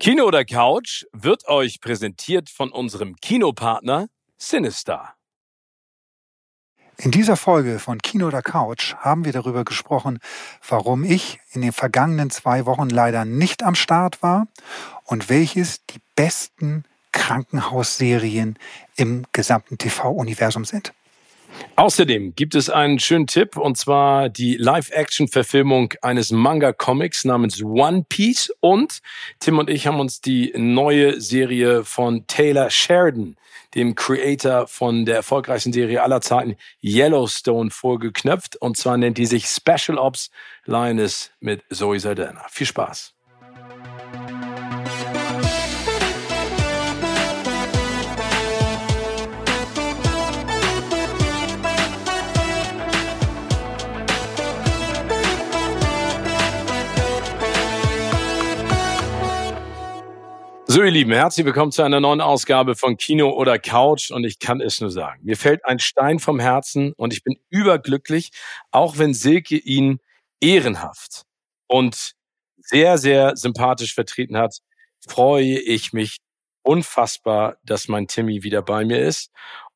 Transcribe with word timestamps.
Kino 0.00 0.26
oder 0.26 0.44
Couch 0.44 1.06
wird 1.12 1.48
euch 1.48 1.80
präsentiert 1.80 2.50
von 2.50 2.70
unserem 2.70 3.16
Kinopartner 3.16 4.06
Sinister. 4.36 5.14
In 6.98 7.10
dieser 7.10 7.36
Folge 7.36 7.80
von 7.80 7.98
Kino 7.98 8.28
oder 8.28 8.40
Couch 8.40 8.94
haben 8.94 9.24
wir 9.24 9.32
darüber 9.32 9.64
gesprochen, 9.64 10.20
warum 10.68 11.02
ich 11.02 11.40
in 11.50 11.62
den 11.62 11.72
vergangenen 11.72 12.30
zwei 12.30 12.64
Wochen 12.64 12.88
leider 12.88 13.24
nicht 13.24 13.64
am 13.64 13.74
Start 13.74 14.22
war 14.22 14.46
und 15.02 15.28
welches 15.30 15.84
die 15.86 16.00
besten 16.14 16.84
Krankenhausserien 17.10 18.56
im 18.94 19.26
gesamten 19.32 19.78
TV-Universum 19.78 20.64
sind. 20.64 20.94
Außerdem 21.76 22.34
gibt 22.34 22.54
es 22.54 22.70
einen 22.70 22.98
schönen 22.98 23.26
Tipp 23.26 23.56
und 23.56 23.76
zwar 23.76 24.28
die 24.28 24.56
Live-Action-Verfilmung 24.56 25.94
eines 26.02 26.30
Manga-Comics 26.30 27.24
namens 27.24 27.62
One 27.62 28.04
Piece 28.08 28.52
und 28.60 29.00
Tim 29.38 29.58
und 29.58 29.70
ich 29.70 29.86
haben 29.86 30.00
uns 30.00 30.20
die 30.20 30.52
neue 30.56 31.20
Serie 31.20 31.84
von 31.84 32.26
Taylor 32.26 32.70
Sheridan, 32.70 33.36
dem 33.74 33.94
Creator 33.94 34.66
von 34.66 35.04
der 35.04 35.16
erfolgreichsten 35.16 35.72
Serie 35.72 36.02
aller 36.02 36.20
Zeiten 36.20 36.56
Yellowstone 36.82 37.70
vorgeknöpft 37.70 38.56
und 38.56 38.76
zwar 38.76 38.96
nennt 38.96 39.18
die 39.18 39.26
sich 39.26 39.46
Special 39.46 39.98
Ops 39.98 40.30
Lioness 40.64 41.30
mit 41.40 41.62
Zoe 41.70 42.00
Saldana. 42.00 42.44
Viel 42.50 42.66
Spaß! 42.66 43.17
So, 60.70 60.82
ihr 60.82 60.90
Lieben, 60.90 61.12
herzlich 61.12 61.46
willkommen 61.46 61.72
zu 61.72 61.82
einer 61.82 61.98
neuen 61.98 62.20
Ausgabe 62.20 62.74
von 62.76 62.98
Kino 62.98 63.30
oder 63.30 63.58
Couch 63.58 64.10
und 64.10 64.24
ich 64.24 64.38
kann 64.38 64.60
es 64.60 64.82
nur 64.82 64.90
sagen. 64.90 65.22
Mir 65.24 65.38
fällt 65.38 65.64
ein 65.64 65.78
Stein 65.78 66.18
vom 66.18 66.38
Herzen 66.38 66.92
und 66.98 67.14
ich 67.14 67.24
bin 67.24 67.38
überglücklich, 67.48 68.32
auch 68.70 68.98
wenn 68.98 69.14
Silke 69.14 69.56
ihn 69.56 69.98
ehrenhaft 70.40 71.22
und 71.68 72.12
sehr, 72.58 72.98
sehr 72.98 73.34
sympathisch 73.34 73.94
vertreten 73.94 74.36
hat, 74.36 74.58
freue 75.08 75.58
ich 75.58 75.94
mich 75.94 76.18
unfassbar, 76.62 77.56
dass 77.64 77.88
mein 77.88 78.06
Timmy 78.06 78.42
wieder 78.42 78.60
bei 78.60 78.84
mir 78.84 79.00
ist. 79.00 79.30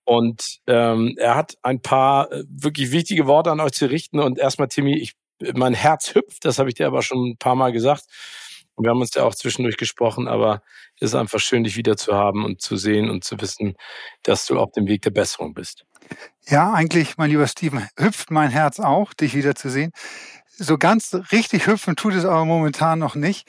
Und 0.04 0.58
ähm, 0.66 1.14
er 1.16 1.36
hat 1.36 1.56
ein 1.62 1.80
paar 1.80 2.30
äh, 2.30 2.44
wirklich 2.50 2.92
wichtige 2.92 3.26
Worte 3.26 3.50
an 3.50 3.60
euch 3.60 3.72
zu 3.72 3.86
richten. 3.86 4.20
Und 4.20 4.38
erstmal, 4.38 4.68
Timmy, 4.68 4.98
ich, 4.98 5.14
mein 5.54 5.72
Herz 5.72 6.14
hüpft, 6.14 6.44
das 6.44 6.58
habe 6.58 6.68
ich 6.68 6.74
dir 6.74 6.86
aber 6.86 7.00
schon 7.00 7.30
ein 7.30 7.36
paar 7.38 7.54
Mal 7.54 7.72
gesagt. 7.72 8.04
Wir 8.78 8.90
haben 8.90 9.00
uns 9.00 9.14
ja 9.14 9.24
auch 9.24 9.34
zwischendurch 9.34 9.76
gesprochen, 9.76 10.28
aber 10.28 10.62
es 10.96 11.10
ist 11.10 11.14
einfach 11.14 11.40
schön, 11.40 11.64
dich 11.64 11.76
wieder 11.76 11.96
zu 11.96 12.14
haben 12.14 12.44
und 12.44 12.60
zu 12.60 12.76
sehen 12.76 13.10
und 13.10 13.24
zu 13.24 13.40
wissen, 13.40 13.74
dass 14.22 14.46
du 14.46 14.58
auf 14.58 14.72
dem 14.72 14.86
Weg 14.86 15.02
der 15.02 15.10
Besserung 15.10 15.54
bist. 15.54 15.84
Ja, 16.46 16.72
eigentlich, 16.72 17.16
mein 17.16 17.30
lieber 17.30 17.46
Steven, 17.46 17.88
hüpft 17.98 18.30
mein 18.30 18.50
Herz 18.50 18.80
auch, 18.80 19.12
dich 19.14 19.34
wiederzusehen. 19.34 19.92
So 20.48 20.78
ganz 20.78 21.14
richtig 21.32 21.66
hüpfen 21.66 21.96
tut 21.96 22.14
es 22.14 22.24
aber 22.24 22.44
momentan 22.44 22.98
noch 22.98 23.14
nicht. 23.14 23.46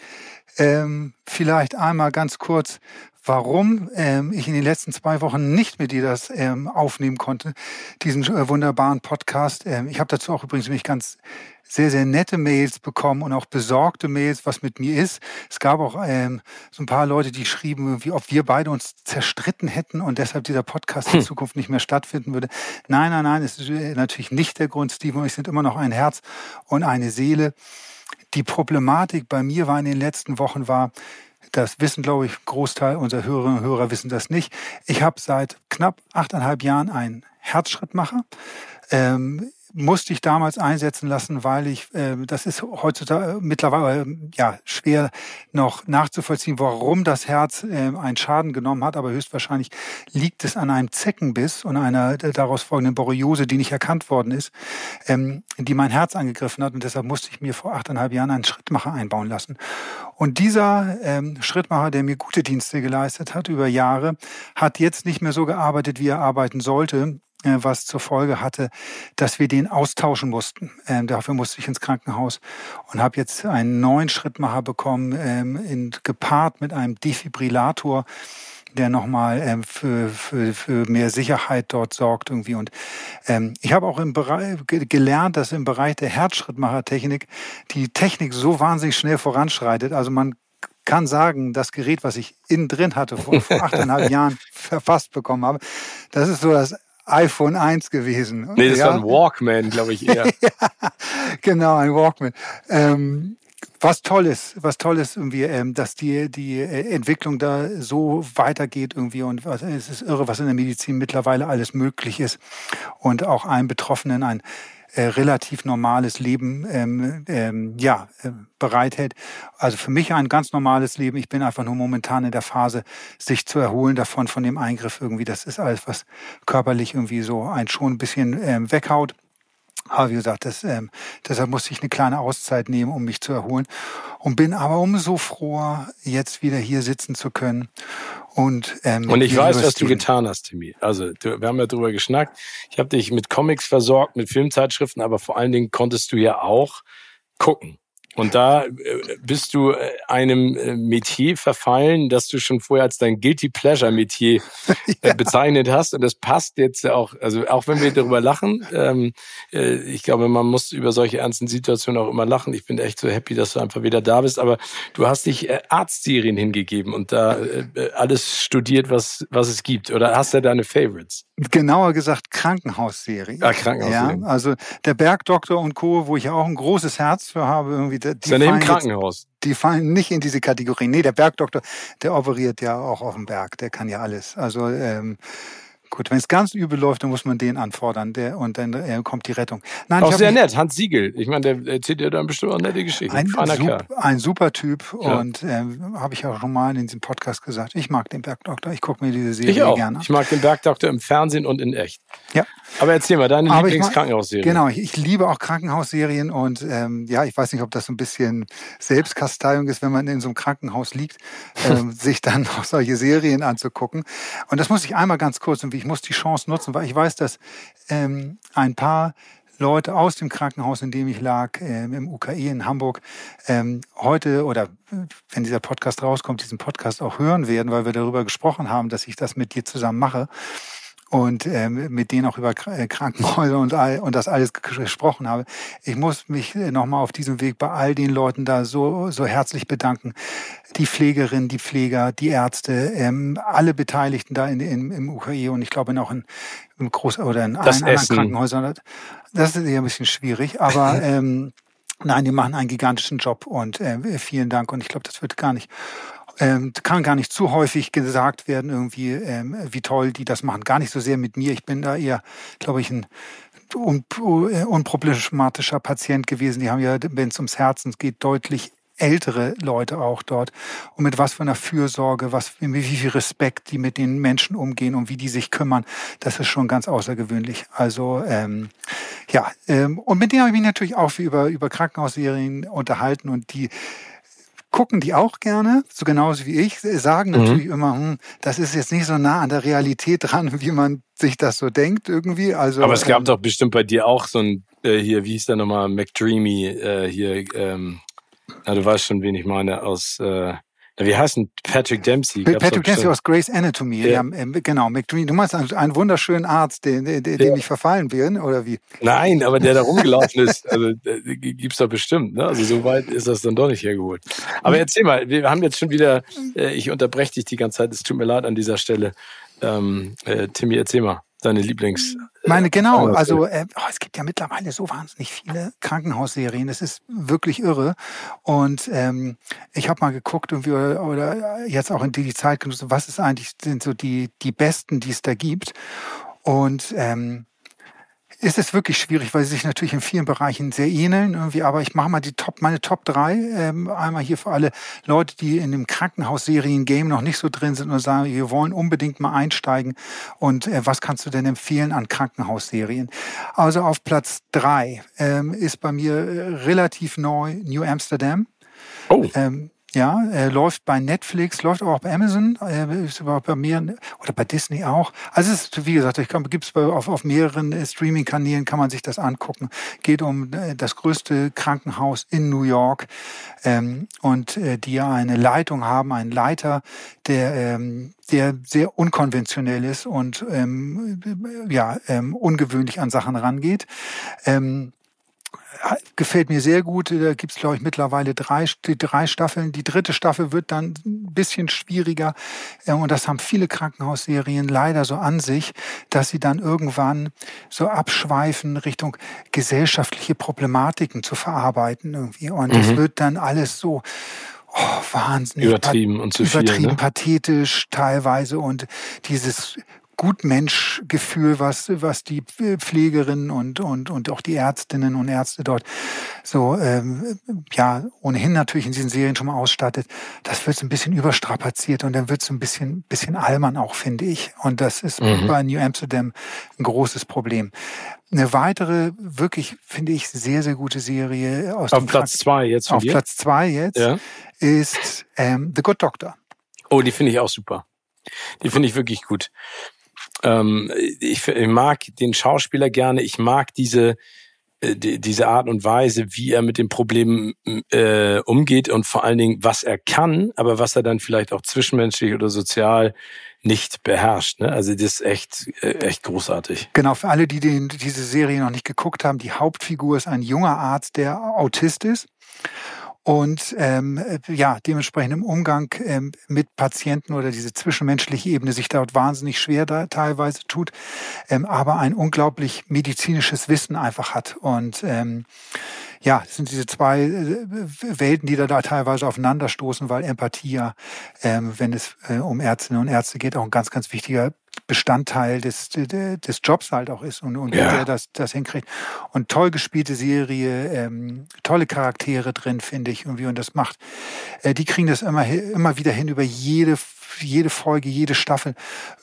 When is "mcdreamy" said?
295.88-296.66, 304.90-305.26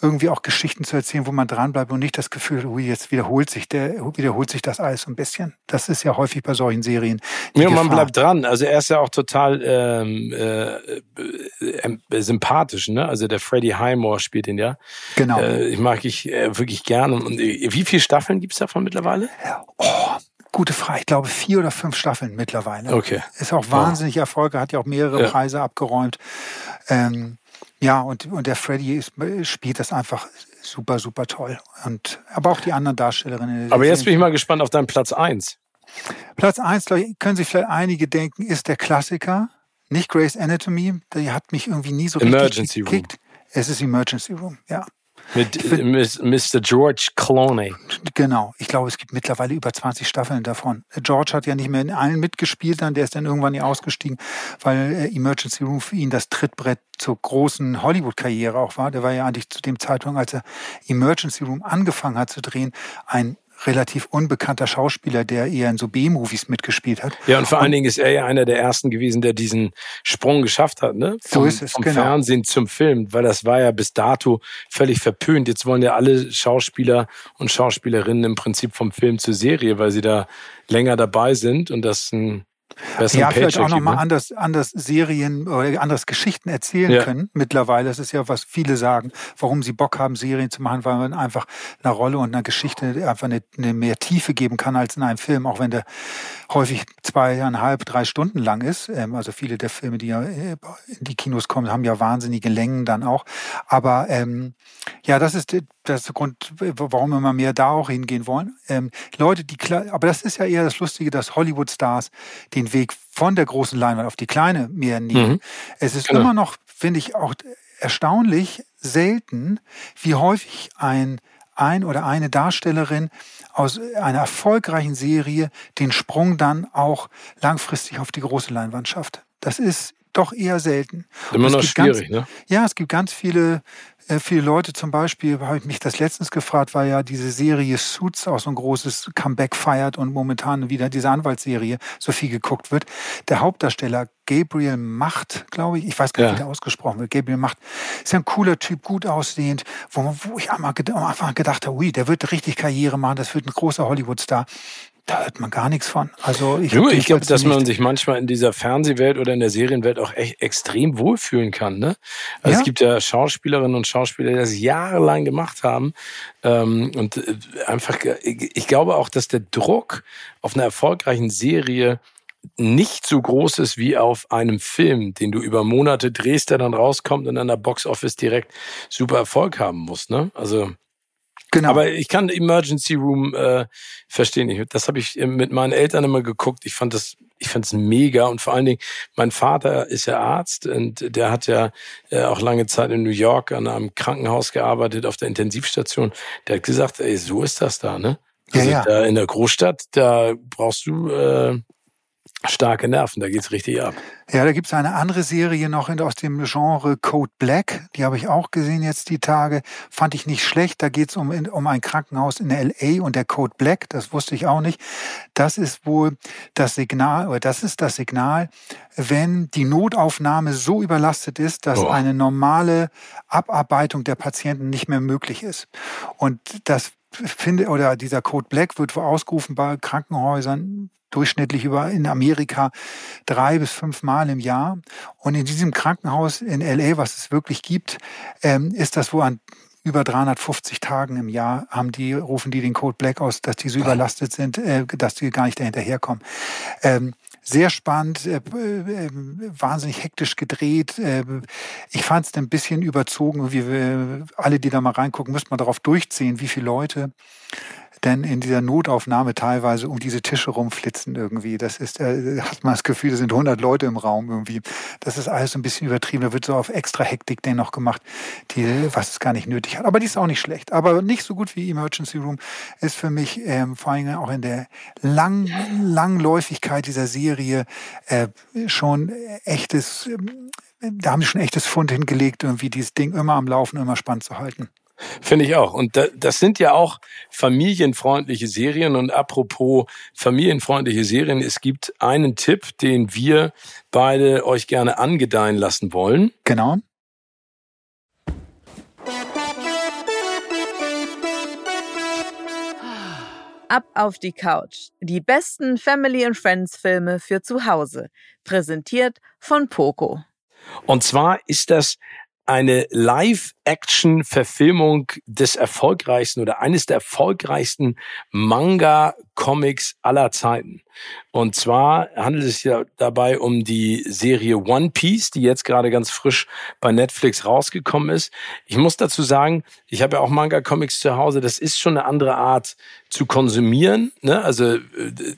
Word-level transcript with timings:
irgendwie 0.03 0.29
auch 0.29 0.43
Geschichten 0.43 0.85
zu 0.85 0.97
erzählen, 0.97 1.27
wo 1.27 1.33
man 1.33 1.47
dranbleibt 1.47 1.93
und 1.93 2.01
nicht 2.01 2.19
das 2.19 2.31
Gefühl, 2.31 2.67
ui, 2.67 2.87
jetzt 2.87 3.11
wiederholt 3.13 3.51
sich 3.51 3.69
der, 3.69 3.95
wiederholt 4.17 4.51
sich 4.51 4.63
das 4.63 4.81
alles 4.81 5.03
so 5.03 5.11
ein 5.11 5.17
bisschen. 5.17 5.55
Das 5.67 5.89
ist 5.89 6.03
ja 6.03 6.17
häufig 6.17 6.43
bei 6.43 6.55
solchen 6.55 6.83
Serien. 6.83 7.21
Ja, 7.55 7.71
man 7.71 7.85
Gefahr. 7.85 7.97
bleibt 7.97 8.17
dran. 8.17 8.45
Also 8.45 8.65
er 8.65 8.79
ist 8.79 8.91
ja 8.91 8.99
auch 9.01 9.09
total 9.11 9.63
ähm, 9.65 10.33
äh, 10.33 10.75
äh, 10.75 11.99
äh, 12.11 12.21
sympathisch, 12.23 12.89
ne? 12.89 13.07
Also 13.07 13.29
der 13.29 13.41
Freddie 13.41 13.75
Highmore 13.75 14.21
spielt 14.21 14.47
ihn 14.47 14.59
ja. 14.59 14.77
Genau. 15.17 15.41
Äh, 15.41 15.69
ich 15.69 15.79
mag 15.79 16.05
ich 16.05 16.31
äh, 16.31 16.57
wirklich 16.59 16.85
gerne. 16.85 17.17
Und 17.17 17.39
äh, 17.39 17.69
wie 17.71 17.85
viele 17.85 18.01
Staffeln 18.01 18.41
gibt's 18.41 18.59
davon 18.59 18.85
mittlerweile? 18.85 19.29
Oh, 19.79 19.87
gute 20.53 20.73
Frage. 20.73 21.01
Ich 21.01 21.07
glaube 21.07 21.29
vier 21.29 21.59
oder 21.59 21.71
fünf 21.71 21.97
Staffeln 21.97 22.35
mittlerweile. 22.35 22.95
Okay. 22.95 23.23
Ist 23.39 23.53
auch 23.53 23.71
wahnsinnig 23.71 24.17
erfolgreich, 24.17 24.63
hat 24.63 24.73
ja 24.73 24.79
auch 24.79 24.87
mehrere 24.87 25.23
Ja. 25.23 25.29
Preise 25.29 25.61
abgeräumt. 25.61 26.19
Ähm, 26.89 27.39
ja, 27.83 28.01
und, 28.01 28.27
und 28.27 28.47
der 28.47 28.57
Freddy 28.57 28.97
ist, 28.97 29.13
spielt 29.43 29.81
das 29.81 29.93
einfach 29.93 30.29
super, 30.63 30.99
super 30.99 31.27
toll. 31.27 31.59
Und, 31.85 32.23
aber 32.33 32.51
auch 32.51 32.61
die 32.61 32.73
anderen 32.73 32.97
Darstellerinnen. 32.97 33.73
Aber 33.73 33.87
jetzt 33.87 34.05
bin 34.05 34.13
ich 34.13 34.19
mal 34.19 34.31
gespannt 34.31 34.61
auf 34.63 34.71
deinen 34.71 34.87
Platz 34.87 35.13
eins. 35.13 35.59
Platz 36.37 36.59
eins, 36.59 36.85
glaube 36.85 37.03
ich, 37.03 37.19
können 37.19 37.37
sich 37.37 37.49
vielleicht 37.49 37.69
einige 37.69 38.07
denken, 38.07 38.47
ist 38.47 38.69
der 38.69 38.77
Klassiker. 38.77 39.49
Nicht 39.89 40.09
Grey's 40.09 40.37
Anatomy. 40.37 41.01
Die 41.15 41.33
hat 41.33 41.53
mich 41.53 41.67
irgendwie 41.67 41.93
nie 41.93 42.09
so 42.09 42.21
Emergency 42.21 42.81
richtig 42.81 42.85
gekickt. 42.85 43.17
Es 43.53 43.69
ist 43.69 43.81
Emergency 43.83 44.35
Room, 44.35 44.59
ja. 44.69 44.87
Mit 45.35 45.85
Miss- 45.85 46.21
Mr. 46.21 46.61
George 46.61 47.11
Clooney. 47.15 47.73
Genau. 48.15 48.53
Ich 48.59 48.67
glaube, 48.69 48.89
es 48.89 48.99
gibt 48.99 49.13
mittlerweile 49.13 49.55
über 49.55 49.73
20 49.73 50.09
Staffeln 50.09 50.43
davon. 50.43 50.85
George 51.03 51.33
hat 51.35 51.47
ja 51.47 51.55
nicht 51.55 51.69
mehr 51.69 51.83
in 51.83 51.91
allen 51.93 52.19
mitgespielt, 52.19 52.83
dann 52.83 52.95
der 52.95 53.05
ist 53.05 53.15
dann 53.15 53.27
irgendwann 53.27 53.55
hier 53.55 53.65
ausgestiegen, 53.67 54.19
weil 54.63 54.93
äh, 54.93 55.15
Emergency 55.17 55.65
Room 55.65 55.81
für 55.81 55.97
ihn 55.97 56.11
das 56.11 56.29
Trittbrett 56.29 56.81
zur 56.99 57.19
großen 57.21 57.83
Hollywood-Karriere 57.83 58.59
auch 58.59 58.77
war. 58.77 58.91
Der 58.91 59.03
war 59.03 59.13
ja 59.13 59.25
eigentlich 59.27 59.49
zu 59.51 59.61
dem 59.63 59.79
Zeitpunkt, 59.79 60.19
als 60.19 60.35
er 60.35 60.43
Emergency 60.89 61.45
Room 61.45 61.63
angefangen 61.63 62.19
hat 62.19 62.31
zu 62.31 62.41
drehen, 62.43 62.73
ein 63.07 63.37
relativ 63.67 64.07
unbekannter 64.07 64.67
Schauspieler, 64.67 65.25
der 65.25 65.47
eher 65.47 65.71
in 65.71 65.79
so 65.79 65.89
B-Movies 65.89 66.49
mitgespielt 66.49 67.03
hat. 67.03 67.17
Ja, 67.27 67.39
und 67.39 67.47
vor 67.47 67.61
allen 67.61 67.73
Dingen 67.73 67.87
ist 67.87 67.99
er 67.99 68.11
ja 68.11 68.25
einer 68.25 68.45
der 68.45 68.59
ersten 68.59 68.91
gewesen, 68.91 69.21
der 69.21 69.33
diesen 69.33 69.73
Sprung 70.03 70.43
geschafft 70.43 70.83
hat, 70.83 70.97
ne? 70.97 71.17
So 71.23 71.41
Vom, 71.41 71.49
ist 71.49 71.63
es, 71.63 71.73
vom 71.73 71.83
genau. 71.83 72.03
Fernsehen 72.03 72.45
zum 72.45 72.67
Film, 72.67 73.13
weil 73.13 73.23
das 73.23 73.45
war 73.45 73.61
ja 73.61 73.71
bis 73.71 73.93
dato 73.93 74.41
völlig 74.71 75.01
verpönt. 75.01 75.49
Jetzt 75.49 75.67
wollen 75.67 75.83
ja 75.83 75.95
alle 75.95 76.31
Schauspieler 76.33 77.07
und 77.39 77.51
Schauspielerinnen 77.51 78.25
im 78.25 78.35
Prinzip 78.35 78.75
vom 78.75 78.93
Film 78.93 79.19
zur 79.19 79.35
Serie, 79.35 79.79
weil 79.79 79.91
sie 79.91 80.01
da 80.01 80.27
länger 80.69 80.97
dabei 80.97 81.35
sind 81.35 81.71
und 81.71 81.83
das 81.83 82.13
ein 82.13 82.45
besseren 82.99 83.21
Ja, 83.21 83.31
vielleicht 83.31 83.59
auch 83.59 83.69
nochmal 83.69 83.95
ne? 83.95 84.01
anders, 84.01 84.33
anders 84.33 84.71
Serien 84.71 85.49
oder 85.49 85.81
anders 85.81 86.07
Geschichten 86.07 86.49
erzählen 86.49 86.91
Ja. 86.91 87.03
können 87.05 87.31
mittlerweile. 87.35 87.89
Das 87.89 87.99
ist 87.99 88.13
ja, 88.13 88.29
was 88.29 88.45
viele 88.45 88.77
sagen, 88.77 89.13
warum 89.39 89.63
sie 89.63 89.73
Bock 89.73 89.99
haben, 89.99 90.17
Serien 90.17 90.51
zu 90.51 90.63
machen, 90.63 90.85
weil 90.85 90.97
man 90.97 91.13
einfach 91.13 91.47
einer 91.83 91.93
Rolle 91.93 92.19
und 92.19 92.35
einer 92.35 92.43
Geschichte 92.43 93.09
einfach 93.09 93.25
eine, 93.25 93.43
eine 93.59 93.75
mehr 93.75 93.97
Tiefe 93.97 94.35
geben 94.35 94.57
kann 94.57 94.77
als 94.77 94.97
in 94.97 95.03
einem 95.03 95.19
Film, 95.19 95.47
auch 95.47 95.59
wenn 95.59 95.71
der 95.71 95.85
häufig 96.53 96.85
zweieinhalb, 97.03 97.85
drei 97.85 98.05
Stunden 98.05 98.39
lang 98.39 98.61
ist. 98.63 98.89
Ähm, 98.89 99.15
Also 99.15 99.33
viele 99.33 99.59
der 99.59 99.71
Filme, 99.71 99.99
die 99.99 100.09
ja 100.09 100.23
äh, 100.23 100.57
in 100.87 101.05
die 101.05 101.15
Kinos 101.15 101.49
kommen, 101.49 101.71
haben 101.71 101.85
ja 101.85 102.01
wahnsinnige 102.01 102.49
Längen 102.49 102.85
dann 102.85 103.03
auch. 103.03 103.25
Aber 103.67 104.07
ähm, 104.09 104.55
ja, 105.05 105.19
das 105.19 105.35
ist 105.35 105.53
das 105.93 106.01
ist 106.03 106.09
der 106.09 106.15
Grund, 106.15 106.53
warum 106.59 107.11
wir 107.11 107.19
immer 107.19 107.33
mehr 107.33 107.53
da 107.53 107.71
auch 107.71 107.91
hingehen 107.91 108.27
wollen. 108.27 108.57
Ähm, 108.69 108.91
Leute, 109.19 109.45
die 109.45 109.57
klar, 109.57 109.85
aber 109.91 110.07
das 110.09 110.23
ist 110.23 110.39
ja 110.39 110.47
eher 110.47 110.65
das 110.65 110.79
Lustige, 110.79 111.11
dass 111.11 111.37
Hollywood-Stars 111.37 112.11
den 112.55 112.73
Weg 112.73 112.93
von 113.11 113.35
der 113.35 113.47
großen 113.47 113.79
Leinwand 113.79 114.07
auf 114.07 114.17
die 114.17 114.27
kleine 114.27 114.69
mehr 114.69 115.01
nehmen. 115.01 115.33
Mhm. 115.33 115.41
Es 115.79 115.95
ist 115.95 116.09
Genau. 116.09 116.21
immer 116.21 116.35
noch, 116.35 116.57
finde 116.67 116.99
ich, 116.99 117.15
auch 117.15 117.35
erstaunlich 117.81 118.65
selten, 118.79 119.61
wie 120.01 120.15
häufig 120.15 120.71
ein 120.77 121.21
ein 121.57 121.85
oder 121.85 122.07
eine 122.07 122.31
Darstellerin 122.31 123.11
aus 123.53 123.79
einer 123.97 124.21
erfolgreichen 124.21 124.95
Serie 124.95 125.51
den 125.79 125.93
Sprung 125.93 126.39
dann 126.39 126.67
auch 126.73 127.11
langfristig 127.43 127.99
auf 127.99 128.11
die 128.13 128.21
große 128.23 128.53
Leinwand 128.53 128.89
schafft. 128.89 129.25
Das 129.41 129.59
ist 129.59 129.93
doch 130.13 130.33
eher 130.33 130.61
selten. 130.61 131.07
Immer 131.33 131.51
noch 131.51 131.61
gibt 131.61 131.75
ganz- 131.75 131.97
schwierig, 131.99 132.11
ne? 132.11 132.27
ja, 132.49 132.65
es 132.65 132.75
gibt 132.75 132.89
ganz 132.89 133.13
viele, 133.13 133.63
äh, 134.09 134.19
viele 134.19 134.41
Leute, 134.43 134.73
zum 134.73 134.91
Beispiel, 134.91 135.39
habe 135.41 135.59
ich 135.59 135.65
mich 135.65 135.79
das 135.79 135.99
letztens 135.99 136.31
gefragt, 136.31 136.75
weil 136.75 136.89
ja 136.89 137.03
diese 137.03 137.31
Serie 137.31 137.79
Suits 137.79 138.27
auch 138.29 138.39
so 138.41 138.51
ein 138.51 138.57
großes 138.57 139.11
Comeback 139.15 139.55
feiert 139.55 139.99
und 139.99 140.13
momentan 140.13 140.69
wieder 140.71 140.89
diese 140.89 141.11
Anwaltsserie 141.11 141.79
so 141.99 142.13
viel 142.13 142.29
geguckt 142.31 142.71
wird. 142.73 142.87
Der 143.29 143.41
Hauptdarsteller 143.41 144.09
Gabriel 144.27 144.77
Macht, 144.77 145.47
glaube 145.51 145.79
ich, 145.79 145.87
ich 145.89 145.99
weiß 145.99 146.13
gar 146.13 146.23
nicht, 146.25 146.31
Ja. 146.31 146.35
wie 146.37 146.43
der 146.43 146.47
ausgesprochen 146.47 147.01
wird. 147.01 147.11
Gabriel 147.11 147.37
Macht 147.37 147.59
ist 148.05 148.13
ja 148.13 148.19
ein 148.21 148.25
cooler 148.25 148.59
Typ, 148.59 148.83
gut 148.85 149.05
aussehend, 149.07 149.65
wo, 149.91 150.03
man, 150.03 150.17
wo 150.23 150.39
ich 150.39 150.51
einmal 150.53 150.73
am 150.93 150.97
Anfang 151.05 151.35
gedacht 151.35 151.67
habe, 151.67 151.77
ui, 151.77 151.91
der 151.91 152.07
wird 152.07 152.31
richtig 152.31 152.55
Karriere 152.57 152.97
machen, 152.99 153.17
das 153.17 153.35
wird 153.35 153.47
ein 153.47 153.53
großer 153.53 153.87
Hollywood-Star. 153.89 154.47
Da 155.07 155.23
hört 155.25 155.41
man 155.41 155.51
gar 155.51 155.69
nichts 155.69 155.89
von. 155.89 156.11
Also 156.23 156.59
ich, 156.59 156.77
hab 156.77 156.93
ich 156.93 157.07
glaube, 157.07 157.27
dass 157.27 157.45
man 157.45 157.59
nicht. 157.59 157.67
sich 157.67 157.81
manchmal 157.81 158.19
in 158.19 158.27
dieser 158.27 158.53
Fernsehwelt 158.53 159.19
oder 159.19 159.33
in 159.33 159.41
der 159.41 159.51
Serienwelt 159.51 159.99
auch 159.99 160.15
echt 160.15 160.41
extrem 160.41 160.99
wohlfühlen 160.99 161.51
kann. 161.51 161.79
Ne? 161.79 161.97
Also 162.43 162.55
Ja. 162.55 162.59
es 162.61 162.65
gibt 162.65 162.81
ja 162.81 163.01
Schauspielerinnen 163.01 163.75
und 163.75 163.87
Schauspieler, 163.87 164.31
die 164.31 164.37
das 164.37 164.59
jahrelang 164.59 165.25
gemacht 165.25 165.63
haben. 165.65 165.95
Ähm, 166.43 166.93
und 166.97 167.17
äh, 167.17 167.35
einfach, 167.67 167.99
ich 168.23 168.57
ich 168.57 168.67
glaube 168.69 168.95
auch, 168.97 169.09
dass 169.09 169.27
der 169.29 169.41
Druck 169.41 170.05
auf 170.43 170.55
einer 170.55 170.65
erfolgreichen 170.65 171.31
Serie 171.31 171.99
nicht 172.57 173.07
so 173.07 173.21
groß 173.21 173.59
ist 173.59 173.77
wie 173.77 173.97
auf 173.99 174.31
einem 174.31 174.61
Film, 174.61 175.13
den 175.13 175.31
du 175.33 175.41
über 175.41 175.63
Monate 175.65 176.11
drehst, 176.11 176.51
der 176.51 176.59
dann 176.59 176.73
rauskommt 176.73 177.27
und 177.27 177.37
an 177.37 177.49
der 177.49 177.57
Box 177.59 177.85
Office 177.85 178.17
direkt 178.17 178.53
super 178.89 179.19
Erfolg 179.19 179.59
haben 179.59 179.79
muss. 179.79 180.09
Ne? 180.09 180.31
Also 180.35 180.73
Genau. 181.53 181.71
aber 181.71 181.91
ich 181.91 182.09
kann 182.09 182.29
Emergency 182.29 182.95
Room 182.95 183.35
äh, 183.35 183.67
verstehen. 184.09 184.49
Ich, 184.51 184.63
das 184.69 184.89
habe 184.89 184.99
ich 184.99 185.19
äh, 185.19 185.27
mit 185.27 185.51
meinen 185.51 185.73
Eltern 185.73 186.05
immer 186.05 186.23
geguckt. 186.23 186.65
Ich 186.65 186.75
fand 186.75 186.95
das, 186.95 187.17
ich 187.39 187.49
fand 187.49 187.65
es 187.65 187.73
mega 187.73 188.27
und 188.27 188.41
vor 188.41 188.55
allen 188.55 188.67
Dingen, 188.67 188.79
mein 189.17 189.31
Vater 189.31 189.89
ist 189.89 190.07
ja 190.07 190.21
Arzt 190.21 190.67
und 190.67 191.17
der 191.17 191.31
hat 191.31 191.47
ja 191.47 191.73
äh, 192.11 192.23
auch 192.23 192.41
lange 192.41 192.67
Zeit 192.67 192.91
in 192.93 193.03
New 193.03 193.11
York 193.11 193.53
an 193.53 193.67
einem 193.67 193.95
Krankenhaus 193.95 194.53
gearbeitet 194.53 195.07
auf 195.07 195.17
der 195.17 195.29
Intensivstation. 195.29 196.13
Der 196.47 196.57
hat 196.57 196.63
gesagt, 196.63 197.01
ey, 197.01 197.17
so 197.17 197.43
ist 197.43 197.61
das 197.61 197.79
da, 197.79 197.99
ne? 197.99 198.19
Ja, 198.53 198.61
Also 198.61 198.71
ja. 198.71 198.83
da 198.83 199.05
in 199.05 199.15
der 199.15 199.27
Großstadt, 199.27 199.85
da 199.93 200.35
brauchst 200.39 200.87
du 200.87 201.09
äh, 201.09 201.61
starke 202.47 202.89
Nerven, 202.89 203.21
da 203.21 203.29
geht's 203.29 203.51
richtig 203.51 203.83
ab. 203.83 203.95
Ja, 204.33 204.45
da 204.45 204.53
gibt's 204.53 204.73
eine 204.73 204.95
andere 204.95 205.23
Serie 205.23 205.69
noch 205.69 205.89
aus 206.01 206.15
dem 206.15 206.43
Genre 206.45 206.97
Code 206.97 207.33
Black. 207.39 207.89
Die 207.97 208.05
habe 208.05 208.17
ich 208.17 208.29
auch 208.29 208.51
gesehen 208.51 208.83
jetzt 208.83 209.11
die 209.11 209.19
Tage. 209.19 209.63
Fand 209.91 210.15
ich 210.15 210.27
nicht 210.27 210.45
schlecht. 210.45 210.81
Da 210.83 210.89
geht's 210.89 211.17
um, 211.17 211.31
um 211.31 211.67
ein 211.67 211.81
Krankenhaus 211.81 212.39
in 212.41 212.51
L.A. 212.51 213.03
und 213.03 213.17
der 213.17 213.25
Code 213.25 213.55
Black. 213.59 213.89
Das 213.89 214.13
wusste 214.13 214.35
ich 214.35 214.47
auch 214.47 214.61
nicht. 214.61 214.81
Das 215.35 215.59
ist 215.59 215.85
wohl 215.85 216.17
das 216.55 216.77
Signal, 216.77 217.29
oder 217.29 217.41
das 217.41 217.63
ist 217.63 217.81
das 217.83 217.97
Signal, 217.97 218.49
wenn 218.97 219.51
die 219.51 219.65
Notaufnahme 219.65 220.53
so 220.53 220.83
überlastet 220.83 221.39
ist, 221.39 221.67
dass 221.67 221.81
Oh. 221.81 221.89
eine 221.89 222.15
normale 222.15 222.91
Abarbeitung 223.27 224.05
der 224.05 224.15
Patienten 224.15 224.71
nicht 224.71 224.89
mehr 224.89 225.01
möglich 225.01 225.43
ist. 225.43 225.69
Und 226.17 226.41
das 226.65 226.93
finde, 227.13 227.67
oder 227.69 227.97
dieser 227.97 228.23
Code 228.23 228.47
Black 228.49 228.79
wird 228.79 228.95
wohl 228.95 229.03
ausgerufen 229.03 229.55
bei 229.57 229.77
Krankenhäusern 229.77 230.91
durchschnittlich 231.11 231.65
über 231.65 231.91
in 231.91 232.07
Amerika 232.07 232.71
drei 233.27 233.59
bis 233.59 233.73
fünf 233.73 234.03
Mal 234.03 234.31
im 234.31 234.41
Jahr. 234.41 234.79
Und 235.19 235.35
in 235.35 235.45
diesem 235.45 235.73
Krankenhaus 235.73 236.41
in 236.41 236.61
LA, 236.61 236.97
was 236.97 237.17
es 237.17 237.31
wirklich 237.31 237.63
gibt, 237.63 237.99
ähm, 238.43 238.73
ist 238.75 238.97
das 238.97 239.13
wo 239.13 239.21
an 239.21 239.41
über 239.83 240.05
350 240.05 240.81
Tagen 240.81 241.17
im 241.17 241.29
Jahr 241.29 241.67
haben 241.71 241.91
die, 241.91 242.13
rufen 242.13 242.51
die 242.51 242.61
den 242.61 242.75
Code 242.75 242.97
Black 242.99 243.21
aus, 243.21 243.41
dass 243.41 243.57
die 243.57 243.71
so 243.71 243.79
überlastet 243.79 244.33
sind, 244.33 244.59
äh, 244.59 244.87
dass 244.87 245.15
die 245.15 245.31
gar 245.31 245.47
nicht 245.47 245.59
dahinterherkommen. 245.59 246.23
Ähm, 246.83 247.15
sehr 247.43 247.71
spannend, 247.71 248.27
äh, 248.27 248.37
äh, 248.37 249.11
wahnsinnig 249.11 250.03
hektisch 250.05 250.37
gedreht. 250.37 250.99
Äh, 250.99 251.25
ich 251.91 252.05
fand 252.05 252.27
es 252.27 252.35
ein 252.35 252.49
bisschen 252.49 252.83
überzogen. 252.83 253.53
Wie 253.53 253.67
wir, 253.67 254.27
alle, 254.37 254.61
die 254.61 254.71
da 254.71 254.81
mal 254.81 254.91
reingucken, 254.91 255.33
müsste 255.33 255.51
man 255.51 255.59
darauf 255.59 255.81
durchziehen, 255.81 256.41
wie 256.41 256.49
viele 256.49 256.67
Leute 256.67 257.13
denn 258.05 258.25
in 258.25 258.41
dieser 258.41 258.61
Notaufnahme 258.61 259.35
teilweise 259.35 259.89
um 259.89 259.99
diese 259.99 260.23
Tische 260.23 260.51
rumflitzen 260.51 261.17
irgendwie. 261.17 261.59
Das 261.59 261.79
ist, 261.79 262.01
äh, 262.01 262.41
hat 262.41 262.65
man 262.65 262.73
das 262.73 262.83
Gefühl, 262.83 263.11
da 263.11 263.17
sind 263.17 263.33
100 263.33 263.61
Leute 263.61 263.87
im 263.87 263.97
Raum 263.97 264.31
irgendwie. 264.31 264.61
Das 265.01 265.19
ist 265.19 265.29
alles 265.29 265.53
so 265.53 265.59
ein 265.59 265.63
bisschen 265.63 265.87
übertrieben. 265.87 266.23
Da 266.23 266.33
wird 266.33 266.45
so 266.45 266.55
auf 266.55 266.69
extra 266.69 267.05
Hektik 267.05 267.43
den 267.43 267.57
noch 267.57 267.73
gemacht, 267.73 268.03
die, 268.53 268.89
was 268.95 269.11
es 269.11 269.21
gar 269.21 269.33
nicht 269.33 269.47
nötig 269.47 269.77
hat. 269.77 269.85
Aber 269.85 270.01
die 270.01 270.07
ist 270.07 270.17
auch 270.17 270.27
nicht 270.27 270.41
schlecht. 270.41 270.73
Aber 270.73 271.03
nicht 271.03 271.25
so 271.25 271.35
gut 271.35 271.57
wie 271.57 271.71
Emergency 271.71 272.19
Room 272.19 272.39
ist 272.81 272.97
für 272.97 273.11
mich 273.11 273.41
ähm, 273.45 273.77
vor 273.77 273.93
allem 273.93 274.09
auch 274.17 274.31
in 274.31 274.41
der 274.41 274.67
lang, 275.03 275.49
Langläufigkeit 275.83 276.87
dieser 276.87 277.07
Serie 277.07 277.67
äh, 278.07 278.29
schon 278.67 279.13
echtes, 279.45 280.07
ähm, 280.07 280.51
da 280.81 281.13
haben 281.13 281.21
sie 281.21 281.27
schon 281.27 281.41
echtes 281.41 281.67
Fund 281.67 281.91
hingelegt, 281.91 282.45
irgendwie 282.45 282.71
dieses 282.71 282.95
Ding 282.95 283.13
immer 283.13 283.35
am 283.35 283.47
Laufen, 283.47 283.77
immer 283.77 283.97
spannend 283.97 284.25
zu 284.25 284.39
halten. 284.39 284.71
Finde 285.21 285.45
ich 285.45 285.57
auch. 285.57 285.73
Und 285.73 285.99
das 286.17 286.39
sind 286.39 286.59
ja 286.59 286.73
auch 286.73 286.99
familienfreundliche 287.31 288.47
Serien. 288.47 288.97
Und 288.97 289.13
apropos 289.13 289.87
familienfreundliche 290.15 291.05
Serien, 291.05 291.41
es 291.41 291.61
gibt 291.61 291.93
einen 291.99 292.37
Tipp, 292.37 292.77
den 292.79 293.15
wir 293.15 293.53
beide 293.91 294.47
euch 294.47 294.67
gerne 294.67 294.99
angedeihen 294.99 295.57
lassen 295.57 295.93
wollen. 295.93 296.33
Genau. 296.45 296.77
Ab 303.69 303.85
auf 303.95 304.19
die 304.19 304.33
Couch. 304.33 304.89
Die 305.01 305.21
besten 305.21 305.79
Family 305.79 306.27
and 306.27 306.37
Friends 306.37 306.77
Filme 306.77 307.21
für 307.21 307.41
zu 307.41 307.67
Hause. 307.67 308.09
Präsentiert 308.43 309.19
von 309.39 309.69
Poco. 309.69 310.25
Und 310.87 311.05
zwar 311.05 311.39
ist 311.47 311.71
das 311.71 311.97
eine 312.47 312.87
Live-Action-Verfilmung 312.91 315.13
des 315.27 315.57
erfolgreichsten 315.57 316.41
oder 316.41 316.61
eines 316.61 316.87
der 316.87 316.95
erfolgreichsten 316.97 317.97
Manga-Comics 319.41 319.97
aller 320.03 320.31
Zeiten. 320.31 320.83
Und 321.33 321.55
zwar 321.55 322.09
handelt 322.17 322.45
es 322.45 322.61
sich 322.61 322.73
dabei 322.97 323.39
um 323.39 323.65
die 323.65 324.05
Serie 324.07 324.59
One 324.59 324.91
Piece, 324.91 325.31
die 325.31 325.43
jetzt 325.43 325.65
gerade 325.65 325.91
ganz 325.91 326.11
frisch 326.11 326.47
bei 326.81 326.93
Netflix 326.93 327.45
rausgekommen 327.45 328.11
ist. 328.11 328.33
Ich 328.67 328.77
muss 328.77 328.97
dazu 328.97 329.23
sagen, 329.23 329.63
ich 329.87 330.03
habe 330.03 330.17
ja 330.17 330.23
auch 330.23 330.29
Manga-Comics 330.29 331.01
zu 331.01 331.17
Hause. 331.17 331.41
Das 331.41 331.59
ist 331.59 331.79
schon 331.79 331.97
eine 331.97 332.07
andere 332.07 332.37
Art 332.37 332.77
zu 333.09 333.27
konsumieren. 333.27 334.13
Ne? 334.23 334.43
Also 334.43 334.75
äh, 334.75 334.81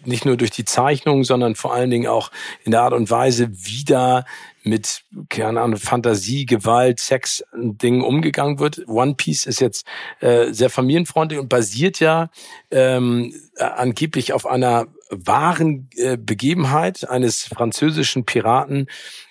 nicht 0.04 0.24
nur 0.24 0.36
durch 0.36 0.50
die 0.50 0.64
Zeichnung, 0.64 1.24
sondern 1.24 1.54
vor 1.54 1.74
allen 1.74 1.90
Dingen 1.90 2.06
auch 2.06 2.30
in 2.64 2.72
der 2.72 2.82
Art 2.82 2.94
und 2.94 3.10
Weise, 3.10 3.50
wie 3.52 3.84
da 3.84 4.24
mit, 4.64 5.02
keine 5.28 5.60
Ahnung, 5.60 5.78
Fantasie, 5.78 6.46
Gewalt, 6.46 7.00
Sex, 7.00 7.44
Dingen 7.52 8.02
umgegangen 8.02 8.58
wird. 8.58 8.86
One 8.86 9.14
Piece 9.14 9.46
ist 9.46 9.60
jetzt 9.60 9.86
äh, 10.20 10.52
sehr 10.52 10.70
familienfreundlich 10.70 11.40
und 11.40 11.48
basiert 11.48 12.00
ja 12.00 12.30
ähm, 12.70 13.34
angeblich 13.58 14.32
auf 14.32 14.46
einer 14.46 14.86
wahren 15.10 15.88
äh, 15.96 16.16
Begebenheit 16.16 17.08
eines 17.08 17.44
französischen 17.44 18.24
Piraten, 18.24 18.86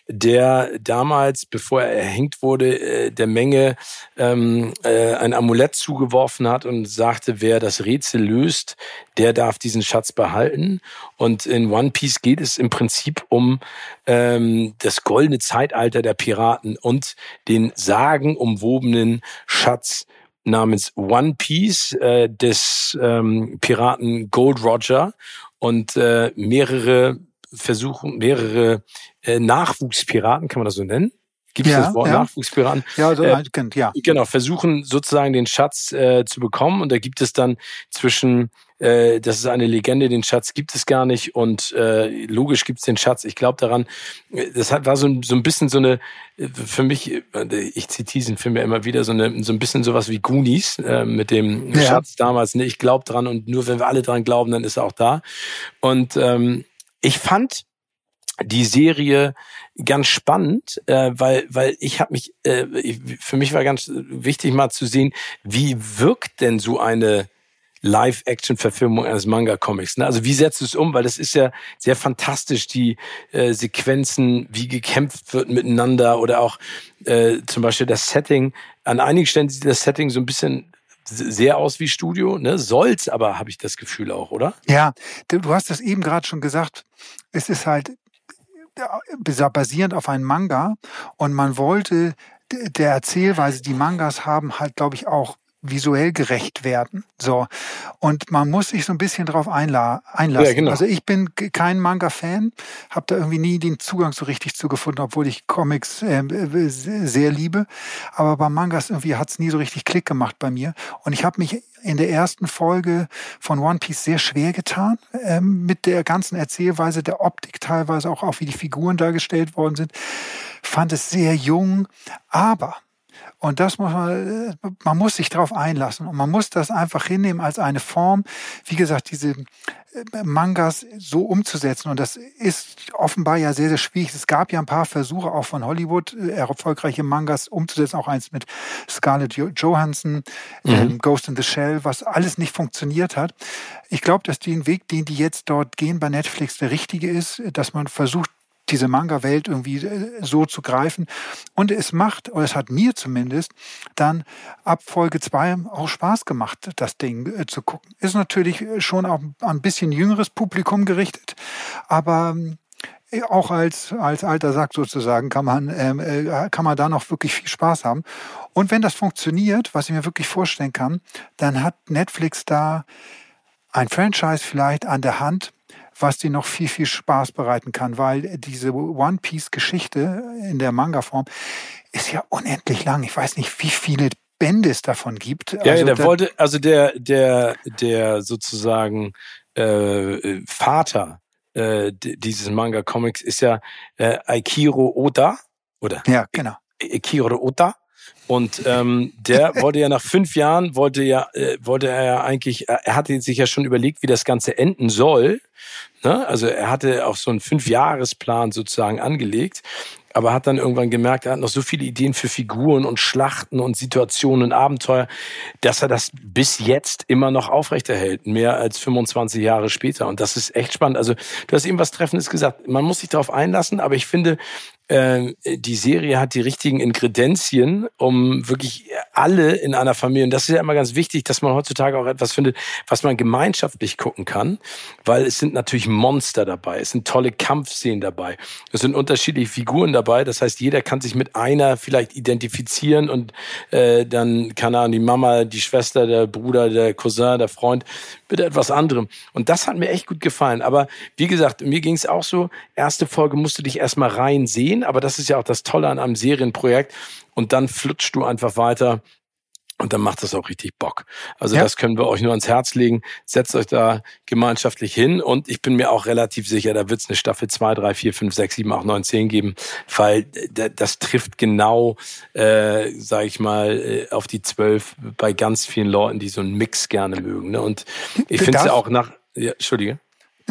der 0.07 0.77
damals, 0.79 1.45
bevor 1.45 1.81
er 1.81 1.93
erhängt 1.93 2.41
wurde, 2.41 2.79
äh, 2.79 3.11
der 3.11 3.27
Menge 3.27 3.75
ähm, 4.17 4.73
äh, 4.83 5.13
ein 5.15 5.33
Amulett 5.33 5.73
zugeworfen 5.73 6.47
hat 6.47 6.65
und 6.65 6.85
sagte, 6.85 7.41
wer 7.41 7.59
das 7.59 7.85
Rätsel 7.85 8.21
löst, 8.21 8.75
der 9.17 9.33
darf 9.33 9.57
diesen 9.57 9.81
Schatz 9.81 10.11
behalten. 10.11 10.81
Und 11.17 11.45
in 11.45 11.71
One 11.71 11.91
Piece 11.91 12.21
geht 12.21 12.41
es 12.41 12.57
im 12.57 12.69
Prinzip 12.69 13.25
um 13.29 13.59
ähm, 14.05 14.75
das 14.79 15.03
goldene 15.03 15.39
Zeitalter 15.39 16.01
der 16.01 16.13
Piraten 16.13 16.77
und 16.77 17.15
den 17.47 17.71
sagenumwobenen 17.75 19.21
Schatz 19.47 20.05
namens 20.43 20.91
One 20.95 21.35
Piece 21.37 21.93
äh, 21.93 22.29
des 22.29 22.97
ähm, 23.01 23.57
Piraten 23.61 24.29
Gold 24.31 24.63
Roger 24.63 25.13
und 25.59 25.95
äh, 25.95 26.31
mehrere 26.35 27.19
Versuchen, 27.53 28.17
mehrere 28.17 28.83
äh, 29.21 29.39
Nachwuchspiraten, 29.39 30.47
kann 30.47 30.61
man 30.61 30.65
das 30.65 30.75
so 30.75 30.83
nennen? 30.83 31.11
Gibt 31.53 31.67
es 31.67 31.73
ja, 31.73 31.81
das 31.81 31.93
Wort 31.93 32.07
ja. 32.07 32.19
Nachwuchspiraten? 32.19 32.83
Ja, 32.95 33.15
so 33.15 33.23
äh, 33.23 33.43
ja. 33.75 33.91
Genau, 34.03 34.25
versuchen 34.25 34.83
sozusagen 34.83 35.33
den 35.33 35.45
Schatz 35.45 35.91
äh, 35.91 36.23
zu 36.25 36.39
bekommen. 36.39 36.81
Und 36.81 36.91
da 36.91 36.97
gibt 36.97 37.21
es 37.21 37.33
dann 37.33 37.57
zwischen, 37.89 38.51
äh, 38.81 39.21
das 39.21 39.37
ist 39.37 39.45
eine 39.45 39.67
Legende, 39.67 40.09
den 40.09 40.23
Schatz 40.23 40.53
gibt 40.53 40.73
es 40.73 40.85
gar 40.85 41.05
nicht. 41.05 41.35
Und 41.35 41.71
äh, 41.73 42.25
logisch 42.25 42.65
gibt 42.65 42.79
es 42.79 42.85
den 42.85 42.97
Schatz. 42.97 43.23
Ich 43.23 43.35
glaube 43.35 43.57
daran, 43.59 43.85
das 44.55 44.71
hat, 44.71 44.85
war 44.85 44.97
so, 44.97 45.21
so 45.21 45.35
ein 45.35 45.43
bisschen 45.43 45.69
so 45.69 45.77
eine, 45.77 45.99
für 46.53 46.83
mich, 46.83 47.21
ich 47.75 47.87
zitiere 47.87 48.21
diesen 48.21 48.37
Film 48.37 48.57
ja 48.57 48.63
immer 48.63 48.83
wieder, 48.83 49.03
so, 49.03 49.11
eine, 49.11 49.43
so 49.43 49.53
ein 49.53 49.59
bisschen 49.59 49.83
sowas 49.83 50.09
wie 50.09 50.19
Goonies 50.19 50.79
äh, 50.79 51.05
mit 51.05 51.31
dem 51.31 51.73
ja. 51.73 51.81
Schatz 51.81 52.15
damals. 52.15 52.55
Ne? 52.55 52.65
Ich 52.65 52.79
glaube 52.79 53.05
dran 53.05 53.27
und 53.27 53.47
nur 53.47 53.67
wenn 53.67 53.79
wir 53.79 53.87
alle 53.87 54.01
dran 54.01 54.23
glauben, 54.23 54.51
dann 54.51 54.63
ist 54.63 54.77
er 54.77 54.83
auch 54.83 54.91
da. 54.91 55.21
Und 55.79 56.17
ähm, 56.17 56.65
ich 57.01 57.19
fand 57.19 57.63
die 58.43 58.65
Serie 58.65 59.35
ganz 59.85 60.07
spannend, 60.07 60.81
äh, 60.87 61.11
weil 61.13 61.45
weil 61.49 61.75
ich 61.79 61.99
habe 61.99 62.13
mich 62.13 62.33
äh, 62.43 62.65
für 63.19 63.37
mich 63.37 63.53
war 63.53 63.63
ganz 63.63 63.91
wichtig 63.93 64.53
mal 64.53 64.69
zu 64.69 64.85
sehen, 64.85 65.13
wie 65.43 65.77
wirkt 65.99 66.41
denn 66.41 66.59
so 66.59 66.79
eine 66.79 67.29
Live-Action-Verfilmung 67.81 69.05
eines 69.05 69.25
Manga-Comics. 69.25 69.97
Ne? 69.97 70.05
Also 70.05 70.23
wie 70.23 70.33
setzt 70.33 70.61
du 70.61 70.65
es 70.65 70.75
um? 70.75 70.93
Weil 70.93 71.03
das 71.03 71.17
ist 71.17 71.33
ja 71.33 71.51
sehr 71.77 71.95
fantastisch, 71.95 72.67
die 72.67 72.97
äh, 73.31 73.53
Sequenzen, 73.53 74.47
wie 74.51 74.67
gekämpft 74.67 75.33
wird 75.33 75.49
miteinander 75.49 76.19
oder 76.19 76.39
auch 76.39 76.59
äh, 77.05 77.39
zum 77.47 77.63
Beispiel 77.63 77.87
das 77.87 78.07
Setting. 78.07 78.53
An 78.83 78.99
einigen 78.99 79.25
Stellen 79.25 79.49
sieht 79.49 79.65
das 79.65 79.81
Setting 79.81 80.09
so 80.09 80.19
ein 80.19 80.25
bisschen 80.25 80.71
sehr 81.05 81.57
aus 81.57 81.79
wie 81.79 81.87
Studio, 81.87 82.37
ne? 82.37 82.57
Soll's 82.57 83.09
aber, 83.09 83.39
habe 83.39 83.49
ich 83.49 83.57
das 83.57 83.75
Gefühl 83.75 84.11
auch, 84.11 84.31
oder? 84.31 84.53
Ja, 84.67 84.93
du 85.27 85.53
hast 85.53 85.69
das 85.69 85.79
eben 85.79 86.01
gerade 86.01 86.27
schon 86.27 86.41
gesagt. 86.41 86.85
Es 87.31 87.49
ist 87.49 87.65
halt 87.65 87.91
basierend 89.53 89.93
auf 89.93 90.07
einem 90.07 90.23
Manga 90.23 90.75
und 91.17 91.33
man 91.33 91.57
wollte 91.57 92.13
der 92.51 92.91
Erzählweise, 92.91 93.61
die 93.61 93.73
Mangas 93.73 94.25
haben, 94.25 94.59
halt, 94.59 94.75
glaube 94.75 94.95
ich, 94.95 95.07
auch 95.07 95.37
visuell 95.61 96.11
gerecht 96.11 96.63
werden. 96.63 97.03
So. 97.19 97.47
Und 97.99 98.31
man 98.31 98.49
muss 98.49 98.69
sich 98.69 98.85
so 98.85 98.93
ein 98.93 98.97
bisschen 98.97 99.25
drauf 99.25 99.47
einlassen. 99.47 100.01
Ja, 100.17 100.53
genau. 100.53 100.71
Also 100.71 100.85
ich 100.85 101.05
bin 101.05 101.29
kein 101.35 101.79
Manga-Fan, 101.79 102.51
habe 102.89 103.05
da 103.07 103.15
irgendwie 103.15 103.37
nie 103.37 103.59
den 103.59 103.79
Zugang 103.79 104.11
so 104.11 104.25
richtig 104.25 104.55
zu 104.55 104.67
gefunden, 104.67 105.01
obwohl 105.01 105.27
ich 105.27 105.47
Comics 105.47 106.01
äh, 106.01 106.23
sehr 106.67 107.31
liebe. 107.31 107.67
Aber 108.13 108.37
bei 108.37 108.49
Mangas 108.49 108.89
irgendwie 108.89 109.15
hat's 109.15 109.39
nie 109.39 109.49
so 109.49 109.57
richtig 109.57 109.85
Klick 109.85 110.05
gemacht 110.05 110.37
bei 110.39 110.49
mir. 110.49 110.73
Und 111.03 111.13
ich 111.13 111.23
habe 111.23 111.39
mich 111.39 111.63
in 111.83 111.97
der 111.97 112.09
ersten 112.09 112.47
Folge 112.47 113.07
von 113.39 113.59
One 113.59 113.79
Piece 113.79 114.03
sehr 114.03 114.19
schwer 114.19 114.53
getan 114.53 114.97
äh, 115.23 115.41
mit 115.41 115.85
der 115.85 116.03
ganzen 116.03 116.35
Erzählweise, 116.35 117.03
der 117.03 117.21
Optik 117.21 117.59
teilweise 117.59 118.09
auch, 118.09 118.23
auch 118.23 118.39
wie 118.39 118.45
die 118.45 118.51
Figuren 118.51 118.97
dargestellt 118.97 119.55
worden 119.57 119.75
sind. 119.75 119.91
Fand 120.63 120.93
es 120.93 121.09
sehr 121.09 121.35
jung, 121.35 121.87
aber 122.29 122.75
und 123.39 123.59
das 123.59 123.79
muss 123.79 123.91
man, 123.91 124.55
man 124.83 124.97
muss 124.97 125.15
sich 125.15 125.29
darauf 125.29 125.51
einlassen 125.51 126.05
und 126.07 126.15
man 126.15 126.29
muss 126.29 126.51
das 126.51 126.69
einfach 126.69 127.07
hinnehmen 127.07 127.41
als 127.41 127.57
eine 127.57 127.79
Form, 127.79 128.23
wie 128.65 128.75
gesagt, 128.75 129.09
diese 129.09 129.29
äh, 129.29 130.23
Mangas 130.23 130.85
so 130.99 131.21
umzusetzen. 131.23 131.89
Und 131.89 131.99
das 131.99 132.17
ist 132.17 132.93
offenbar 132.93 133.37
ja 133.37 133.53
sehr, 133.53 133.69
sehr 133.69 133.79
schwierig. 133.79 134.13
Es 134.13 134.27
gab 134.27 134.51
ja 134.51 134.59
ein 134.59 134.67
paar 134.67 134.85
Versuche 134.85 135.31
auch 135.31 135.45
von 135.45 135.65
Hollywood, 135.65 136.13
äh, 136.13 136.29
erfolgreiche 136.31 137.01
Mangas 137.01 137.47
umzusetzen, 137.47 137.97
auch 137.97 138.07
eins 138.07 138.31
mit 138.31 138.45
Scarlett 138.87 139.33
Johansson, 139.35 140.23
mhm. 140.63 140.73
ähm, 140.73 140.97
Ghost 140.99 141.27
in 141.27 141.35
the 141.35 141.43
Shell, 141.43 141.83
was 141.83 142.03
alles 142.03 142.37
nicht 142.37 142.55
funktioniert 142.55 143.17
hat. 143.17 143.33
Ich 143.89 144.01
glaube, 144.01 144.23
dass 144.23 144.37
den 144.37 144.67
Weg, 144.67 144.87
den 144.87 145.05
die 145.05 145.15
jetzt 145.15 145.49
dort 145.49 145.77
gehen 145.77 145.99
bei 145.99 146.09
Netflix, 146.09 146.57
der 146.59 146.69
richtige 146.69 147.09
ist, 147.09 147.41
dass 147.53 147.73
man 147.73 147.87
versucht, 147.87 148.29
diese 148.71 148.87
Manga-Welt 148.87 149.47
irgendwie 149.47 149.77
äh, 149.77 150.19
so 150.21 150.45
zu 150.45 150.61
greifen. 150.61 151.05
Und 151.55 151.71
es 151.71 151.93
macht, 151.93 152.31
oder 152.31 152.43
es 152.43 152.55
hat 152.55 152.69
mir 152.69 152.95
zumindest, 152.95 153.51
dann 153.95 154.23
ab 154.63 154.81
Folge 154.83 155.19
zwei 155.19 155.55
auch 155.69 155.87
Spaß 155.87 156.25
gemacht, 156.25 156.71
das 156.77 156.97
Ding 156.97 157.27
äh, 157.27 157.45
zu 157.45 157.61
gucken. 157.61 157.91
Ist 157.99 158.15
natürlich 158.15 158.65
schon 158.79 159.05
auch 159.05 159.21
ein 159.41 159.61
bisschen 159.61 159.91
jüngeres 159.91 160.29
Publikum 160.29 160.85
gerichtet, 160.85 161.35
aber 161.87 162.35
äh, 163.11 163.23
auch 163.23 163.51
als, 163.51 163.93
als 163.93 164.23
alter 164.23 164.53
Sack 164.53 164.73
sozusagen 164.73 165.29
kann 165.29 165.45
man, 165.45 165.69
ähm, 165.69 165.99
äh, 165.99 166.49
kann 166.49 166.65
man 166.65 166.75
da 166.75 166.89
noch 166.89 167.09
wirklich 167.11 167.33
viel 167.33 167.47
Spaß 167.47 167.85
haben. 167.85 168.03
Und 168.53 168.71
wenn 168.71 168.81
das 168.81 168.93
funktioniert, 168.93 169.73
was 169.73 169.89
ich 169.89 169.95
mir 169.95 170.05
wirklich 170.05 170.27
vorstellen 170.27 170.73
kann, 170.73 171.01
dann 171.37 171.61
hat 171.61 171.75
Netflix 171.89 172.45
da 172.45 172.85
ein 173.71 173.87
Franchise 173.87 174.43
vielleicht 174.43 174.85
an 174.85 175.01
der 175.01 175.19
Hand, 175.19 175.53
was 176.01 176.17
dir 176.17 176.29
noch 176.29 176.45
viel, 176.45 176.67
viel 176.67 176.85
Spaß 176.85 177.31
bereiten 177.31 177.71
kann, 177.71 177.97
weil 177.97 178.37
diese 178.37 178.73
One 178.73 179.17
Piece-Geschichte 179.21 180.23
in 180.49 180.59
der 180.59 180.71
Manga-Form 180.71 181.25
ist 181.91 182.11
ja 182.11 182.23
unendlich 182.29 182.85
lang. 182.85 183.03
Ich 183.03 183.15
weiß 183.15 183.37
nicht, 183.37 183.61
wie 183.63 183.69
viele 183.69 184.09
Bände 184.39 184.69
es 184.69 184.81
davon 184.81 185.19
gibt. 185.19 185.53
Ja, 185.53 185.59
also, 185.73 185.85
ja 185.85 185.93
der 185.93 186.05
wollte, 186.05 186.31
also 186.37 186.57
der, 186.57 186.93
der, 186.97 187.55
der 187.79 188.21
sozusagen 188.21 189.13
äh, 189.53 190.41
Vater 190.47 191.21
äh, 191.53 191.91
dieses 191.93 192.49
Manga-Comics 192.49 193.21
ist 193.21 193.41
ja 193.41 193.59
äh, 193.97 194.17
Aikiro 194.25 194.93
Oda, 194.95 195.37
oder? 195.79 196.01
Ja, 196.07 196.25
genau. 196.31 196.55
Aikiro 196.81 197.35
Oda. 197.37 197.75
Und 198.27 198.61
ähm, 198.65 199.13
der 199.17 199.55
wollte 199.61 199.79
ja 199.79 199.89
nach 199.89 200.01
fünf 200.01 200.35
Jahren, 200.35 200.75
wollte 200.75 201.03
ja, 201.03 201.27
äh, 201.33 201.57
wollte 201.61 201.89
er 201.89 202.03
ja 202.03 202.23
eigentlich, 202.23 202.69
er 202.69 202.95
hatte 202.95 203.19
sich 203.21 203.37
ja 203.37 203.47
schon 203.47 203.65
überlegt, 203.65 204.01
wie 204.01 204.07
das 204.07 204.23
Ganze 204.23 204.57
enden 204.57 204.89
soll. 204.89 205.41
Ne? 206.03 206.27
Also 206.27 206.47
er 206.47 206.69
hatte 206.69 207.05
auch 207.05 207.15
so 207.15 207.29
einen 207.29 207.39
Fünfjahresplan 207.39 208.51
sozusagen 208.51 208.99
angelegt, 208.99 209.61
aber 210.13 210.33
hat 210.33 210.47
dann 210.47 210.57
irgendwann 210.57 210.89
gemerkt, 210.89 211.25
er 211.25 211.33
hat 211.33 211.39
noch 211.39 211.49
so 211.49 211.61
viele 211.61 211.85
Ideen 211.85 212.13
für 212.13 212.27
Figuren 212.27 212.85
und 212.85 212.99
Schlachten 212.99 213.59
und 213.59 213.77
Situationen 213.77 214.43
und 214.45 214.53
Abenteuer, 214.53 215.07
dass 215.61 215.81
er 215.81 215.87
das 215.87 216.11
bis 216.21 216.59
jetzt 216.59 217.05
immer 217.07 217.31
noch 217.31 217.49
aufrechterhält, 217.49 218.27
mehr 218.27 218.57
als 218.57 218.77
25 218.79 219.41
Jahre 219.41 219.69
später. 219.69 220.07
Und 220.07 220.19
das 220.19 220.37
ist 220.37 220.55
echt 220.55 220.73
spannend. 220.73 220.97
Also 220.97 221.13
du 221.13 221.55
hast 221.55 221.65
eben 221.65 221.79
was 221.79 221.91
Treffendes 221.91 222.29
gesagt. 222.29 222.67
Man 222.67 222.83
muss 222.83 223.01
sich 223.01 223.09
darauf 223.09 223.31
einlassen, 223.31 223.79
aber 223.79 223.95
ich 223.95 224.05
finde, 224.05 224.37
äh, 224.91 225.33
die 225.45 225.75
Serie 225.75 226.19
hat 226.19 226.33
die 226.33 226.41
richtigen 226.41 226.81
Ingredienzien, 226.81 227.87
um 227.95 228.49
wirklich 228.49 228.89
alle 229.13 229.53
in 229.53 229.73
einer 229.73 229.93
Familie, 229.93 230.25
und 230.25 230.31
das 230.31 230.43
ist 230.43 230.55
ja 230.55 230.59
immer 230.59 230.73
ganz 230.73 230.95
wichtig, 230.95 231.23
dass 231.23 231.41
man 231.41 231.53
heutzutage 231.53 231.97
auch 231.97 232.05
etwas 232.07 232.33
findet, 232.33 232.57
was 232.87 233.03
man 233.03 233.15
gemeinschaftlich 233.15 233.97
gucken 233.97 234.25
kann, 234.25 234.59
weil 235.05 235.25
es 235.25 235.39
sind 235.39 235.53
natürlich 235.53 235.87
Monster 235.87 236.43
dabei, 236.43 236.81
es 236.81 236.91
sind 236.91 237.07
tolle 237.07 237.31
Kampfszenen 237.31 238.01
dabei, 238.01 238.35
es 238.73 238.81
sind 238.81 238.93
unterschiedliche 238.93 239.49
Figuren 239.49 239.93
dabei, 239.93 240.25
das 240.25 240.41
heißt, 240.41 240.59
jeder 240.59 240.81
kann 240.81 240.99
sich 240.99 241.15
mit 241.15 241.37
einer 241.37 241.77
vielleicht 241.77 242.13
identifizieren 242.13 243.09
und 243.09 243.31
äh, 243.71 244.05
dann 244.05 244.55
kann 244.55 244.73
er 244.73 244.89
die 244.89 244.99
Mama, 244.99 245.45
die 245.45 245.61
Schwester, 245.61 246.05
der 246.05 246.27
Bruder, 246.27 246.69
der 246.69 246.93
Cousin, 246.93 247.39
der 247.39 247.47
Freund 247.47 247.85
mit 248.31 248.39
etwas 248.39 248.71
anderem. 248.71 249.07
Und 249.33 249.49
das 249.49 249.67
hat 249.67 249.77
mir 249.77 249.89
echt 249.89 250.07
gut 250.07 250.19
gefallen. 250.19 250.61
Aber 250.61 250.87
wie 251.17 251.27
gesagt, 251.27 251.61
mir 251.61 251.81
ging 251.81 251.95
es 251.95 252.05
auch 252.05 252.23
so, 252.23 252.49
erste 252.75 253.05
Folge 253.05 253.37
musst 253.37 253.57
du 253.57 253.63
dich 253.63 253.79
erstmal 253.79 254.09
rein 254.09 254.47
sehen, 254.47 254.83
aber 254.83 255.01
das 255.01 255.19
ist 255.19 255.29
ja 255.29 255.37
auch 255.37 255.43
das 255.43 255.63
Tolle 255.63 255.89
an 255.89 255.99
einem 255.99 256.15
Serienprojekt. 256.15 256.93
Und 257.33 257.53
dann 257.53 257.67
flutschst 257.67 258.15
du 258.15 258.23
einfach 258.23 258.57
weiter 258.57 259.01
und 259.81 259.93
dann 259.93 260.01
macht 260.01 260.23
das 260.23 260.33
auch 260.35 260.49
richtig 260.49 260.77
Bock. 260.77 261.05
Also 261.39 261.55
ja. 261.55 261.63
das 261.63 261.75
können 261.75 261.97
wir 261.97 262.07
euch 262.07 262.21
nur 262.21 262.31
ans 262.31 262.47
Herz 262.47 262.75
legen. 262.75 263.01
Setzt 263.25 263.55
euch 263.55 263.65
da 263.65 264.01
gemeinschaftlich 264.25 264.93
hin 264.93 265.21
und 265.21 265.49
ich 265.49 265.61
bin 265.61 265.75
mir 265.75 265.91
auch 265.91 266.05
relativ 266.05 266.47
sicher, 266.47 266.73
da 266.73 266.89
wird 266.89 267.01
es 267.01 267.09
eine 267.09 267.15
Staffel 267.15 267.49
2, 267.49 267.75
3, 267.75 267.93
4, 267.93 268.13
5, 268.13 268.33
6, 268.33 268.55
7, 268.55 268.73
8, 268.73 268.85
9, 268.85 269.03
10 269.03 269.29
geben, 269.29 269.55
weil 269.95 270.25
das 270.53 270.99
trifft 270.99 271.37
genau, 271.37 271.97
äh, 272.33 272.91
sage 272.91 273.25
ich 273.25 273.39
mal, 273.39 273.79
äh, 273.79 274.09
auf 274.11 274.27
die 274.27 274.41
12 274.41 274.95
bei 275.17 275.33
ganz 275.33 275.65
vielen 275.65 275.87
Leuten, 275.87 276.19
die 276.19 276.29
so 276.29 276.41
einen 276.41 276.53
Mix 276.53 276.89
gerne 276.89 277.19
mögen. 277.19 277.51
Ne? 277.51 277.61
Und 277.61 277.85
ich 278.29 278.41
finde 278.41 278.59
es 278.59 278.65
ja 278.65 278.73
auch 278.73 278.89
nach... 278.89 279.11
Ja, 279.35 279.51
Entschuldige. 279.53 279.99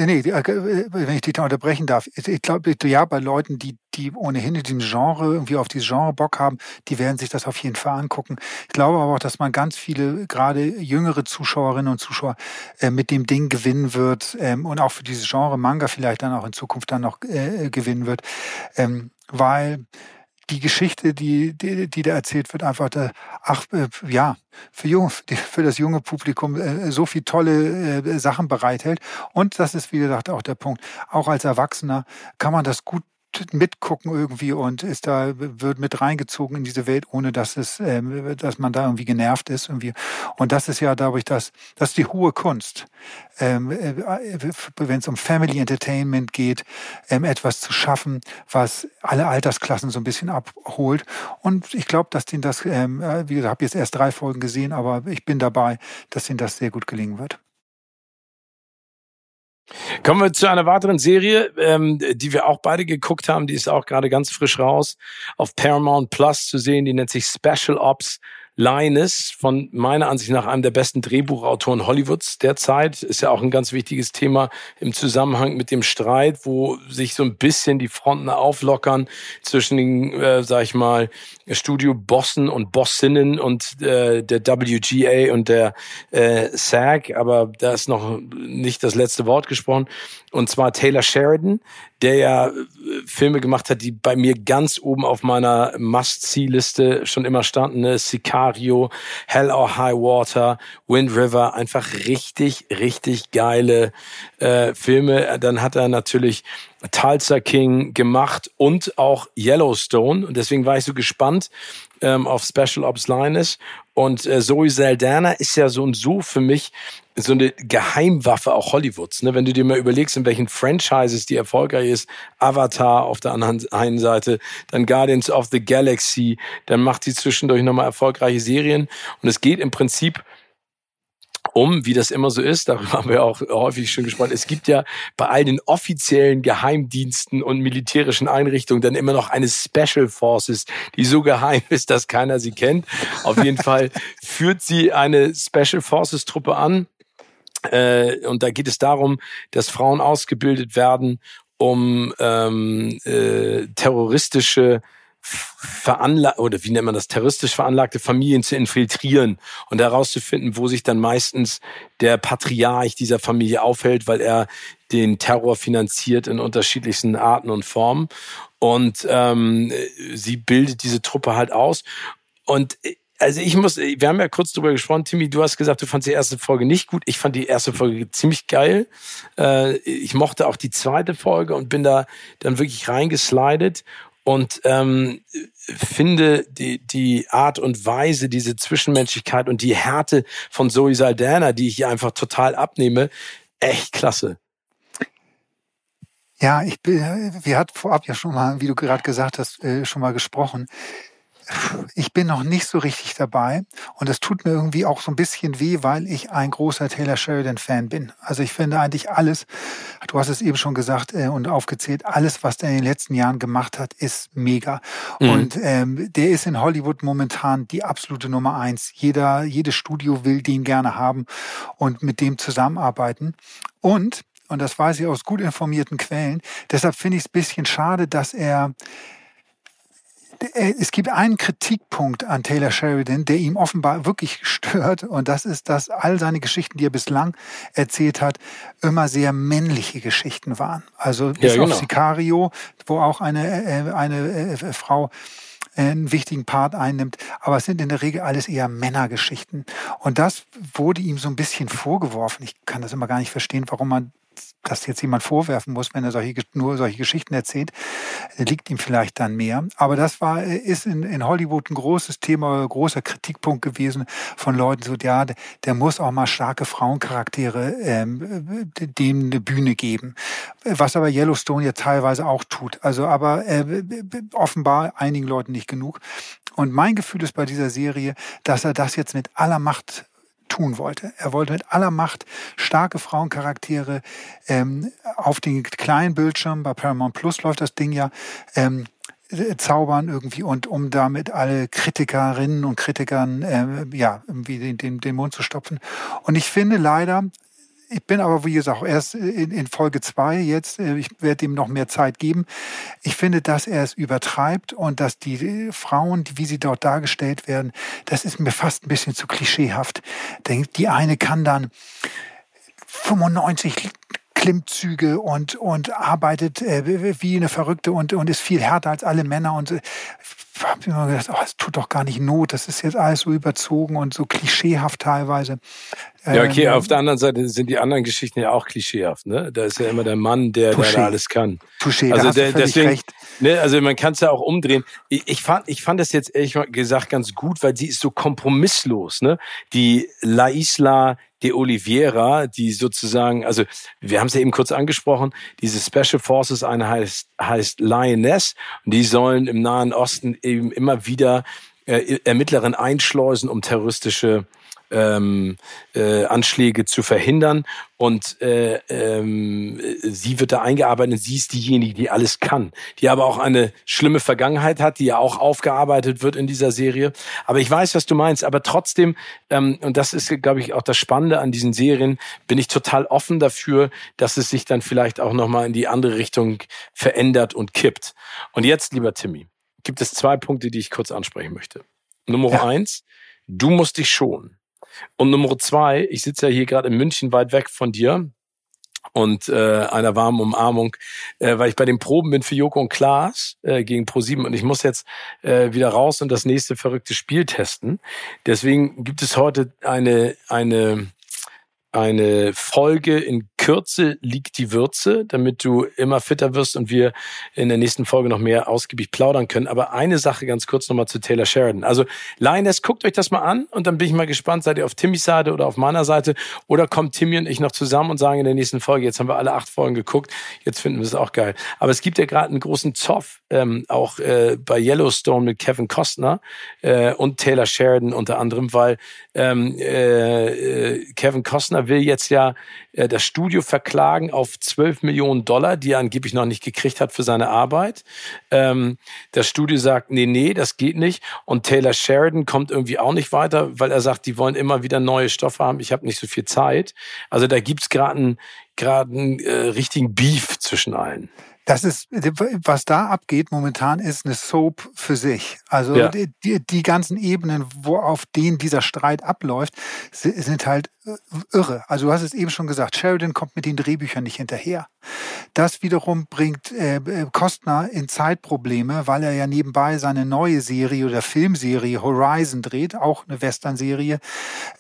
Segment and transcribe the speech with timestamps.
[0.01, 2.09] Nee, nee, äh, wenn ich dich da unterbrechen darf.
[2.15, 6.15] Ich glaube, ja, bei Leuten, die, die ohnehin in diesem Genre, irgendwie auf dieses Genre
[6.15, 6.57] Bock haben,
[6.89, 8.37] die werden sich das auf jeden Fall angucken.
[8.63, 12.37] Ich glaube aber auch, dass man ganz viele, gerade jüngere Zuschauerinnen und Zuschauer,
[12.79, 16.33] äh, mit dem Ding gewinnen wird ähm, und auch für dieses Genre Manga vielleicht dann
[16.33, 18.23] auch in Zukunft dann noch äh, gewinnen wird.
[18.77, 19.85] Ähm, weil
[20.51, 23.11] die Geschichte, die, die, die da erzählt wird, einfach, da,
[23.43, 24.37] ach, äh, ja,
[24.73, 25.11] für, jung,
[25.51, 29.01] für das junge Publikum äh, so viel tolle äh, Sachen bereithält.
[29.33, 30.83] Und das ist, wie gesagt, auch der Punkt.
[31.09, 32.05] Auch als Erwachsener
[32.39, 33.03] kann man das gut
[33.53, 38.37] mitgucken irgendwie und ist da wird mit reingezogen in diese Welt, ohne dass es, ähm,
[38.37, 39.93] dass man da irgendwie genervt ist irgendwie.
[40.37, 42.87] Und das ist ja dadurch, dass das ist die hohe Kunst,
[43.39, 43.95] ähm, äh,
[44.77, 46.65] wenn es um Family Entertainment geht,
[47.09, 51.05] ähm, etwas zu schaffen, was alle Altersklassen so ein bisschen abholt.
[51.41, 54.41] Und ich glaube, dass denen das, ähm, äh, wie gesagt, habe jetzt erst drei Folgen
[54.41, 55.79] gesehen, aber ich bin dabei,
[56.11, 57.41] dass ihnen das sehr gut gelingen wird.
[60.03, 63.47] Kommen wir zu einer weiteren Serie, ähm, die wir auch beide geguckt haben.
[63.47, 64.97] Die ist auch gerade ganz frisch raus
[65.37, 66.85] auf Paramount Plus zu sehen.
[66.85, 68.21] Die nennt sich Special Ops
[68.57, 73.03] Linus von meiner Ansicht nach einem der besten Drehbuchautoren Hollywoods derzeit.
[73.03, 77.23] Ist ja auch ein ganz wichtiges Thema im Zusammenhang mit dem Streit, wo sich so
[77.23, 79.09] ein bisschen die Fronten auflockern
[79.43, 81.09] zwischen den, äh, sag ich mal,
[81.49, 85.75] Studio-Bossen und Bossinnen und äh, der WGA und der
[86.11, 87.15] äh, SAG.
[87.17, 89.87] Aber da ist noch nicht das letzte Wort gesprochen.
[90.33, 91.61] Und zwar Taylor Sheridan,
[92.03, 92.51] der ja
[93.07, 97.81] Filme gemacht hat, die bei mir ganz oben auf meiner Must-See-Liste schon immer standen.
[97.81, 97.99] Ne?
[97.99, 98.91] Sicario,
[99.27, 103.93] Hell or High Water, Wind River, einfach richtig, richtig geile
[104.39, 105.39] äh, Filme.
[105.39, 106.45] Dann hat er natürlich
[106.91, 110.27] Tulsa King gemacht und auch Yellowstone.
[110.27, 111.51] Und deswegen war ich so gespannt
[112.01, 113.59] ähm, auf Special Ops Linus.
[113.95, 116.73] Und äh, Zoe Saldana ist ja so und so für mich
[117.21, 119.23] so eine Geheimwaffe auch Hollywoods.
[119.23, 119.35] Ne?
[119.35, 123.65] Wenn du dir mal überlegst, in welchen Franchises die erfolgreich ist, Avatar auf der anderen
[123.73, 124.39] einen Seite,
[124.71, 128.89] dann Guardians of the Galaxy, dann macht sie zwischendurch nochmal erfolgreiche Serien.
[129.23, 130.23] Und es geht im Prinzip
[131.53, 134.69] um, wie das immer so ist, darüber haben wir auch häufig schon gesprochen, es gibt
[134.69, 134.85] ja
[135.17, 140.65] bei all den offiziellen Geheimdiensten und militärischen Einrichtungen dann immer noch eine Special Forces,
[140.97, 142.87] die so geheim ist, dass keiner sie kennt.
[143.25, 143.91] Auf jeden Fall
[144.23, 146.87] führt sie eine Special Forces Truppe an.
[147.65, 149.19] Äh, und da geht es darum,
[149.51, 151.21] dass Frauen ausgebildet werden,
[151.59, 154.83] um ähm, äh, terroristische
[155.23, 160.83] veranlagt oder wie nennt man das terroristisch veranlagte Familien zu infiltrieren und herauszufinden, wo sich
[160.83, 161.61] dann meistens
[162.01, 164.47] der Patriarch dieser Familie aufhält, weil er
[164.93, 168.09] den Terror finanziert in unterschiedlichsten Arten und Formen.
[168.59, 169.73] Und ähm,
[170.15, 171.85] sie bildet diese Truppe halt aus.
[172.47, 172.79] Und
[173.21, 176.09] also ich muss, wir haben ja kurz drüber gesprochen, Timmy, du hast gesagt, du fandst
[176.09, 177.03] die erste Folge nicht gut.
[177.05, 178.89] Ich fand die erste Folge ziemlich geil.
[179.39, 182.07] Äh, ich mochte auch die zweite Folge und bin da
[182.39, 183.85] dann wirklich reingeslidet
[184.25, 185.21] und ähm,
[185.59, 191.69] finde die, die Art und Weise, diese Zwischenmenschlichkeit und die Härte von Zoe Saldana, die
[191.69, 193.11] ich hier einfach total abnehme,
[193.61, 194.39] echt klasse.
[196.41, 197.01] Ja, ich bin,
[197.43, 200.69] wir hatten vorab ja schon mal, wie du gerade gesagt hast, äh, schon mal gesprochen
[201.95, 203.63] ich bin noch nicht so richtig dabei
[203.95, 207.17] und das tut mir irgendwie auch so ein bisschen weh, weil ich ein großer Taylor
[207.17, 208.13] Sheridan-Fan bin.
[208.21, 209.47] Also ich finde eigentlich alles,
[210.07, 213.15] du hast es eben schon gesagt äh, und aufgezählt, alles, was er in den letzten
[213.15, 214.81] Jahren gemacht hat, ist mega.
[215.19, 215.31] Mhm.
[215.31, 218.93] Und ähm, der ist in Hollywood momentan die absolute Nummer eins.
[218.95, 221.27] Jeder, jedes Studio will den gerne haben
[221.77, 223.35] und mit dem zusammenarbeiten.
[223.81, 228.09] Und, und das weiß ich aus gut informierten Quellen, deshalb finde ich es bisschen schade,
[228.09, 228.75] dass er
[230.55, 235.05] es gibt einen Kritikpunkt an Taylor Sheridan, der ihm offenbar wirklich stört.
[235.05, 237.37] Und das ist, dass all seine Geschichten, die er bislang
[237.75, 238.39] erzählt hat,
[238.81, 240.83] immer sehr männliche Geschichten waren.
[240.97, 241.75] Also bis ja, genau.
[241.75, 242.51] auf Sicario,
[242.87, 245.11] wo auch eine, äh, eine äh, Frau
[245.77, 247.17] einen wichtigen Part einnimmt.
[247.41, 249.65] Aber es sind in der Regel alles eher Männergeschichten.
[250.01, 252.43] Und das wurde ihm so ein bisschen vorgeworfen.
[252.43, 254.13] Ich kann das immer gar nicht verstehen, warum man
[254.63, 257.71] das jetzt jemand vorwerfen muss, wenn er solche, nur solche Geschichten erzählt,
[258.37, 259.65] liegt ihm vielleicht dann mehr.
[259.77, 264.05] Aber das war, ist in, in Hollywood ein großes Thema, großer Kritikpunkt gewesen
[264.37, 265.25] von Leuten, so, ja,
[265.65, 270.15] der muss auch mal starke Frauencharaktere ähm, dem eine Bühne geben.
[270.65, 272.79] Was aber Yellowstone ja teilweise auch tut.
[272.83, 273.83] Also aber äh,
[274.35, 276.01] offenbar einigen Leuten nicht genug.
[276.57, 280.10] Und mein Gefühl ist bei dieser Serie, dass er das jetzt mit aller Macht
[280.51, 281.15] tun wollte.
[281.17, 284.03] Er wollte mit aller Macht starke Frauencharaktere
[284.47, 288.11] ähm, auf den kleinen Bildschirm, bei Paramount Plus läuft das Ding ja,
[288.55, 288.85] ähm,
[289.57, 295.15] zaubern irgendwie und um damit alle Kritikerinnen und Kritikern äh, ja irgendwie den, den, den
[295.15, 295.79] Mund zu stopfen.
[296.25, 297.25] Und ich finde leider,
[297.91, 300.79] ich bin aber, wie gesagt, erst in, in Folge zwei jetzt.
[300.79, 302.47] Äh, ich werde ihm noch mehr Zeit geben.
[303.03, 307.73] Ich finde, dass er es übertreibt und dass die Frauen, wie sie dort dargestellt werden,
[308.05, 310.03] das ist mir fast ein bisschen zu klischeehaft.
[310.49, 311.71] Die eine kann dann
[312.87, 313.91] 95
[314.35, 319.25] Klimmzüge und, und arbeitet äh, wie eine Verrückte und, und ist viel härter als alle
[319.25, 319.75] Männer und
[320.65, 323.33] habe immer gedacht, oh, es tut doch gar nicht Not, das ist jetzt alles so
[323.33, 325.59] überzogen und so klischeehaft teilweise.
[326.27, 329.51] Ja, okay, ähm, auf der anderen Seite sind die anderen Geschichten ja auch klischeehaft, ne?
[329.53, 331.59] Da ist ja immer der Mann, der, der da alles kann.
[331.81, 333.13] Touché, also der, deswegen, recht.
[333.41, 334.85] Ne, also man kann es ja auch umdrehen.
[335.09, 338.11] Ich, ich, fand, ich fand das jetzt ehrlich gesagt ganz gut, weil sie ist so
[338.11, 339.39] kompromisslos, ne?
[339.73, 343.65] Die La Isla de Oliveira, die sozusagen, also
[344.01, 348.95] wir haben es ja eben kurz angesprochen, diese Special Forces eine heißt, heißt Lioness und
[348.95, 351.45] die sollen im Nahen Osten eben immer wieder
[351.87, 354.47] äh, Ermittlerinnen einschleusen, um terroristische
[354.91, 355.57] ähm,
[355.95, 357.65] äh, Anschläge zu verhindern.
[357.97, 363.11] Und äh, ähm, sie wird da eingearbeitet und sie ist diejenige, die alles kann, die
[363.11, 367.13] aber auch eine schlimme Vergangenheit hat, die ja auch aufgearbeitet wird in dieser Serie.
[367.45, 368.43] Aber ich weiß, was du meinst.
[368.43, 369.17] Aber trotzdem,
[369.51, 373.05] ähm, und das ist, glaube ich, auch das Spannende an diesen Serien, bin ich total
[373.05, 376.59] offen dafür, dass es sich dann vielleicht auch nochmal in die andere Richtung
[376.95, 378.15] verändert und kippt.
[378.53, 379.47] Und jetzt, lieber Timmy,
[379.83, 381.85] gibt es zwei Punkte, die ich kurz ansprechen möchte.
[382.27, 382.67] Nummer ja.
[382.67, 383.05] eins,
[383.47, 384.57] du musst dich schonen.
[385.17, 388.31] Und Nummer zwei, ich sitze ja hier gerade in München weit weg von dir
[389.13, 390.97] und äh, einer warmen Umarmung,
[391.39, 394.53] äh, weil ich bei den Proben bin für Joko und Klaas äh, gegen Pro7 und
[394.53, 395.07] ich muss jetzt
[395.43, 398.01] äh, wieder raus und das nächste verrückte Spiel testen.
[398.47, 401.09] Deswegen gibt es heute eine eine
[401.93, 407.13] eine Folge in Kürze liegt die Würze, damit du immer fitter wirst und wir
[407.55, 409.69] in der nächsten Folge noch mehr ausgiebig plaudern können.
[409.69, 411.85] Aber eine Sache ganz kurz nochmal zu Taylor Sheridan.
[411.85, 412.05] Also
[412.39, 414.97] Lioness, guckt euch das mal an und dann bin ich mal gespannt, seid ihr auf
[414.97, 416.35] Timmys Seite oder auf meiner Seite
[416.67, 419.29] oder kommt Timmy und ich noch zusammen und sagen in der nächsten Folge, jetzt haben
[419.29, 420.33] wir alle acht Folgen geguckt,
[420.65, 421.55] jetzt finden wir es auch geil.
[421.79, 425.87] Aber es gibt ja gerade einen großen Zoff, ähm, auch äh, bei Yellowstone mit Kevin
[425.87, 426.41] Costner
[426.83, 428.97] äh, und Taylor Sheridan unter anderem, weil
[429.35, 430.49] ähm, äh,
[430.95, 432.55] äh Kevin Costner will jetzt ja
[432.93, 437.13] äh, das Studio verklagen auf 12 Millionen Dollar, die er angeblich noch nicht gekriegt hat
[437.13, 438.05] für seine Arbeit.
[438.51, 438.99] Ähm,
[439.33, 441.23] das Studio sagt, nee, nee, das geht nicht.
[441.45, 445.01] Und Taylor Sheridan kommt irgendwie auch nicht weiter, weil er sagt, die wollen immer wieder
[445.01, 445.81] neue Stoffe haben.
[445.81, 446.95] Ich habe nicht so viel Zeit.
[447.29, 448.39] Also da gibt's gerade einen,
[448.77, 451.31] gerade einen äh, richtigen Beef zwischen allen.
[451.71, 452.09] Das ist,
[452.65, 455.61] was da abgeht momentan, ist eine Soap für sich.
[455.69, 456.09] Also ja.
[456.09, 459.75] die, die ganzen Ebenen, wo auf denen dieser Streit abläuft,
[460.11, 461.15] sind halt äh,
[461.53, 461.85] irre.
[461.87, 464.89] Also du hast es eben schon gesagt, Sheridan kommt mit den Drehbüchern nicht hinterher.
[465.55, 471.07] Das wiederum bringt äh, äh, Kostner in Zeitprobleme, weil er ja nebenbei seine neue Serie
[471.07, 474.21] oder Filmserie Horizon dreht, auch eine Western-Serie,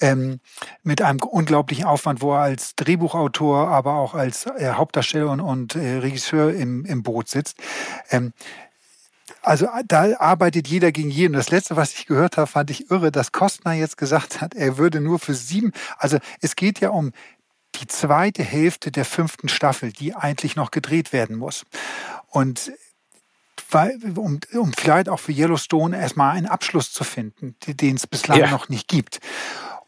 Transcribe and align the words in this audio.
ähm, 0.00 0.40
mit 0.82 1.00
einem 1.00 1.20
unglaublichen 1.20 1.84
Aufwand, 1.84 2.20
wo 2.20 2.34
er 2.34 2.40
als 2.40 2.76
Drehbuchautor, 2.76 3.68
aber 3.68 3.94
auch 3.94 4.14
als 4.14 4.46
äh, 4.46 4.72
Hauptdarsteller 4.74 5.30
und, 5.30 5.40
und 5.40 5.74
äh, 5.74 5.98
Regisseur 5.98 6.52
im, 6.52 6.79
im 6.84 7.02
Boot 7.02 7.28
sitzt. 7.28 7.56
Ähm, 8.10 8.32
also 9.42 9.68
da 9.86 10.18
arbeitet 10.18 10.68
jeder 10.68 10.92
gegen 10.92 11.10
jeden. 11.10 11.32
Das 11.32 11.50
letzte, 11.50 11.76
was 11.76 11.94
ich 11.94 12.06
gehört 12.06 12.36
habe, 12.36 12.46
fand 12.46 12.70
ich 12.70 12.90
irre, 12.90 13.10
dass 13.10 13.32
Kostner 13.32 13.72
jetzt 13.72 13.96
gesagt 13.96 14.40
hat, 14.40 14.54
er 14.54 14.76
würde 14.76 15.00
nur 15.00 15.18
für 15.18 15.34
sieben, 15.34 15.72
also 15.98 16.18
es 16.40 16.56
geht 16.56 16.80
ja 16.80 16.90
um 16.90 17.12
die 17.76 17.86
zweite 17.86 18.42
Hälfte 18.42 18.90
der 18.90 19.04
fünften 19.04 19.48
Staffel, 19.48 19.92
die 19.92 20.14
eigentlich 20.14 20.56
noch 20.56 20.70
gedreht 20.70 21.12
werden 21.12 21.36
muss. 21.36 21.64
Und 22.28 22.72
um, 24.16 24.40
um 24.52 24.72
vielleicht 24.72 25.08
auch 25.08 25.20
für 25.20 25.32
Yellowstone 25.32 25.96
erstmal 25.96 26.36
einen 26.36 26.46
Abschluss 26.46 26.92
zu 26.92 27.04
finden, 27.04 27.54
den 27.66 27.96
es 27.96 28.06
bislang 28.06 28.40
ja. 28.40 28.50
noch 28.50 28.68
nicht 28.68 28.88
gibt. 28.88 29.20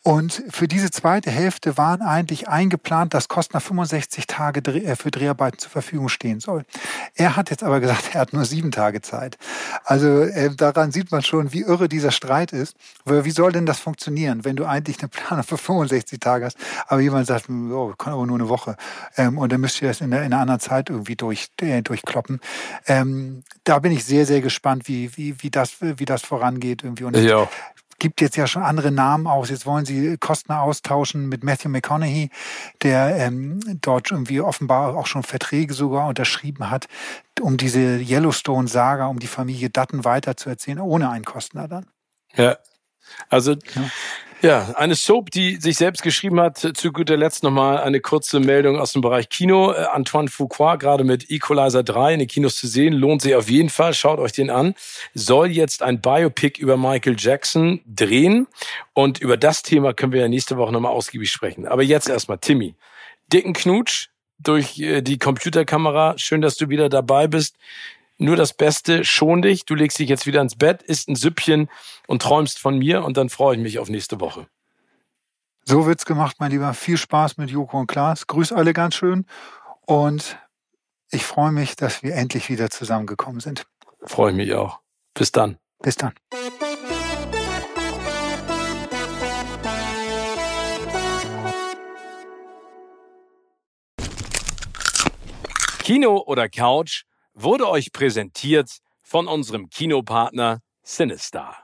Und 0.04 0.42
für 0.50 0.66
diese 0.66 0.90
zweite 0.90 1.30
Hälfte 1.30 1.76
waren 1.76 2.02
eigentlich 2.02 2.48
eingeplant, 2.48 3.14
dass 3.14 3.28
Kostner 3.28 3.60
65 3.60 4.26
Tage 4.26 4.60
äh, 4.72 4.96
für 4.96 5.12
Dreharbeiten 5.12 5.58
zur 5.58 5.70
Verfügung 5.70 6.08
stehen 6.08 6.40
soll. 6.40 6.64
Er 7.14 7.36
hat 7.36 7.50
jetzt 7.50 7.62
aber 7.62 7.78
gesagt, 7.80 8.10
er 8.12 8.22
hat 8.22 8.32
nur 8.32 8.44
sieben 8.44 8.72
Tage 8.72 9.00
Zeit. 9.00 9.38
Also 9.84 10.22
äh, 10.22 10.54
daran 10.56 10.90
sieht 10.90 11.12
man 11.12 11.22
schon, 11.22 11.52
wie 11.52 11.60
irre 11.60 11.88
dieser 11.88 12.10
Streit 12.10 12.52
ist. 12.52 12.76
Wie 13.04 13.30
soll 13.30 13.52
denn 13.52 13.64
das 13.64 13.78
funktionieren, 13.78 14.44
wenn 14.44 14.56
du 14.56 14.64
eigentlich 14.64 14.98
eine 14.98 15.08
Planung 15.08 15.44
für 15.44 15.56
65 15.56 16.18
Tage 16.18 16.46
hast, 16.46 16.56
aber 16.88 17.00
jemand 17.00 17.28
sagt, 17.28 17.48
oh, 17.48 17.94
kann 17.96 18.12
aber 18.12 18.26
nur 18.26 18.38
eine 18.38 18.48
Woche. 18.48 18.76
Ähm, 19.16 19.38
und 19.38 19.52
dann 19.52 19.60
müsst 19.60 19.80
ihr 19.82 19.88
das 19.88 20.00
in 20.00 20.12
einer 20.12 20.40
anderen 20.40 20.60
Zeit 20.60 20.90
irgendwie 20.90 21.14
durch, 21.14 21.48
äh, 21.60 21.80
durchkloppen. 21.80 22.40
Ähm, 22.88 23.44
da 23.62 23.78
bin 23.78 23.92
ich 23.92 24.04
sehr, 24.04 24.26
sehr 24.26 24.40
gespannt, 24.40 24.88
wie, 24.88 25.16
wie, 25.16 25.40
wie, 25.42 25.50
das, 25.50 25.76
wie 25.80 26.04
das 26.04 26.22
vorangeht. 26.22 26.82
Irgendwie. 26.82 27.04
Und 27.04 27.16
ja 27.16 27.48
gibt 28.02 28.20
jetzt 28.20 28.36
ja 28.36 28.48
schon 28.48 28.64
andere 28.64 28.90
Namen 28.90 29.28
aus. 29.28 29.48
Jetzt 29.48 29.64
wollen 29.64 29.84
sie 29.84 30.16
Kostner 30.18 30.62
austauschen 30.62 31.28
mit 31.28 31.44
Matthew 31.44 31.68
McConaughey, 31.68 32.30
der 32.82 33.14
ähm, 33.16 33.60
dort 33.80 34.10
irgendwie 34.10 34.40
offenbar 34.40 34.96
auch 34.96 35.06
schon 35.06 35.22
Verträge 35.22 35.72
sogar 35.72 36.08
unterschrieben 36.08 36.68
hat, 36.68 36.88
um 37.40 37.58
diese 37.58 38.00
Yellowstone-Saga, 38.00 39.06
um 39.06 39.20
die 39.20 39.28
Familie 39.28 39.70
Dutton 39.70 40.04
weiterzuerzählen, 40.04 40.80
ohne 40.80 41.10
einen 41.10 41.24
Kostner 41.24 41.68
dann. 41.68 41.86
Ja, 42.34 42.56
also 43.28 43.52
ja. 43.52 43.90
Ja, 44.42 44.74
eine 44.74 44.96
Soap, 44.96 45.30
die 45.30 45.54
sich 45.54 45.76
selbst 45.76 46.02
geschrieben 46.02 46.40
hat. 46.40 46.58
Zu 46.58 46.90
guter 46.90 47.16
Letzt 47.16 47.44
nochmal 47.44 47.78
eine 47.78 48.00
kurze 48.00 48.40
Meldung 48.40 48.76
aus 48.76 48.92
dem 48.92 49.00
Bereich 49.00 49.28
Kino. 49.28 49.70
Äh, 49.70 49.84
Antoine 49.92 50.26
Fuqua, 50.26 50.74
gerade 50.74 51.04
mit 51.04 51.30
Equalizer 51.30 51.84
3 51.84 52.14
in 52.14 52.18
den 52.18 52.26
Kinos 52.28 52.56
zu 52.56 52.66
sehen, 52.66 52.92
lohnt 52.92 53.22
sich 53.22 53.36
auf 53.36 53.48
jeden 53.48 53.68
Fall. 53.68 53.94
Schaut 53.94 54.18
euch 54.18 54.32
den 54.32 54.50
an. 54.50 54.74
Soll 55.14 55.52
jetzt 55.52 55.84
ein 55.84 56.00
Biopic 56.00 56.60
über 56.60 56.76
Michael 56.76 57.14
Jackson 57.16 57.82
drehen. 57.86 58.48
Und 58.94 59.20
über 59.20 59.36
das 59.36 59.62
Thema 59.62 59.94
können 59.94 60.10
wir 60.10 60.22
ja 60.22 60.28
nächste 60.28 60.56
Woche 60.56 60.72
nochmal 60.72 60.90
ausgiebig 60.90 61.30
sprechen. 61.30 61.68
Aber 61.68 61.84
jetzt 61.84 62.08
erstmal, 62.08 62.38
Timmy. 62.38 62.74
Dicken 63.32 63.52
Knutsch 63.52 64.08
durch 64.40 64.76
äh, 64.80 65.02
die 65.02 65.18
Computerkamera. 65.18 66.18
Schön, 66.18 66.40
dass 66.40 66.56
du 66.56 66.68
wieder 66.68 66.88
dabei 66.88 67.28
bist 67.28 67.54
nur 68.22 68.36
das 68.36 68.54
Beste, 68.54 69.04
schon 69.04 69.42
dich, 69.42 69.64
du 69.64 69.74
legst 69.74 69.98
dich 69.98 70.08
jetzt 70.08 70.26
wieder 70.26 70.40
ins 70.40 70.56
Bett, 70.56 70.82
isst 70.82 71.08
ein 71.08 71.16
Süppchen 71.16 71.68
und 72.06 72.22
träumst 72.22 72.58
von 72.58 72.78
mir 72.78 73.04
und 73.04 73.16
dann 73.16 73.28
freue 73.28 73.56
ich 73.56 73.62
mich 73.62 73.78
auf 73.78 73.88
nächste 73.88 74.20
Woche. 74.20 74.46
So 75.64 75.86
wird's 75.86 76.06
gemacht, 76.06 76.36
mein 76.38 76.50
Lieber. 76.50 76.74
Viel 76.74 76.96
Spaß 76.96 77.36
mit 77.36 77.50
Joko 77.50 77.78
und 77.78 77.86
Klaas. 77.86 78.26
Grüß 78.26 78.52
alle 78.52 78.72
ganz 78.72 78.94
schön 78.94 79.26
und 79.86 80.38
ich 81.10 81.24
freue 81.24 81.52
mich, 81.52 81.76
dass 81.76 82.02
wir 82.02 82.14
endlich 82.14 82.48
wieder 82.48 82.70
zusammengekommen 82.70 83.40
sind. 83.40 83.64
Freue 84.04 84.30
ich 84.30 84.36
mich 84.36 84.54
auch. 84.54 84.80
Bis 85.14 85.30
dann. 85.30 85.58
Bis 85.80 85.96
dann. 85.96 86.14
Kino 95.78 96.22
oder 96.26 96.48
Couch? 96.48 97.04
Wurde 97.34 97.68
euch 97.68 97.92
präsentiert 97.92 98.78
von 99.02 99.28
unserem 99.28 99.68
Kinopartner 99.68 100.60
Sinistar. 100.82 101.61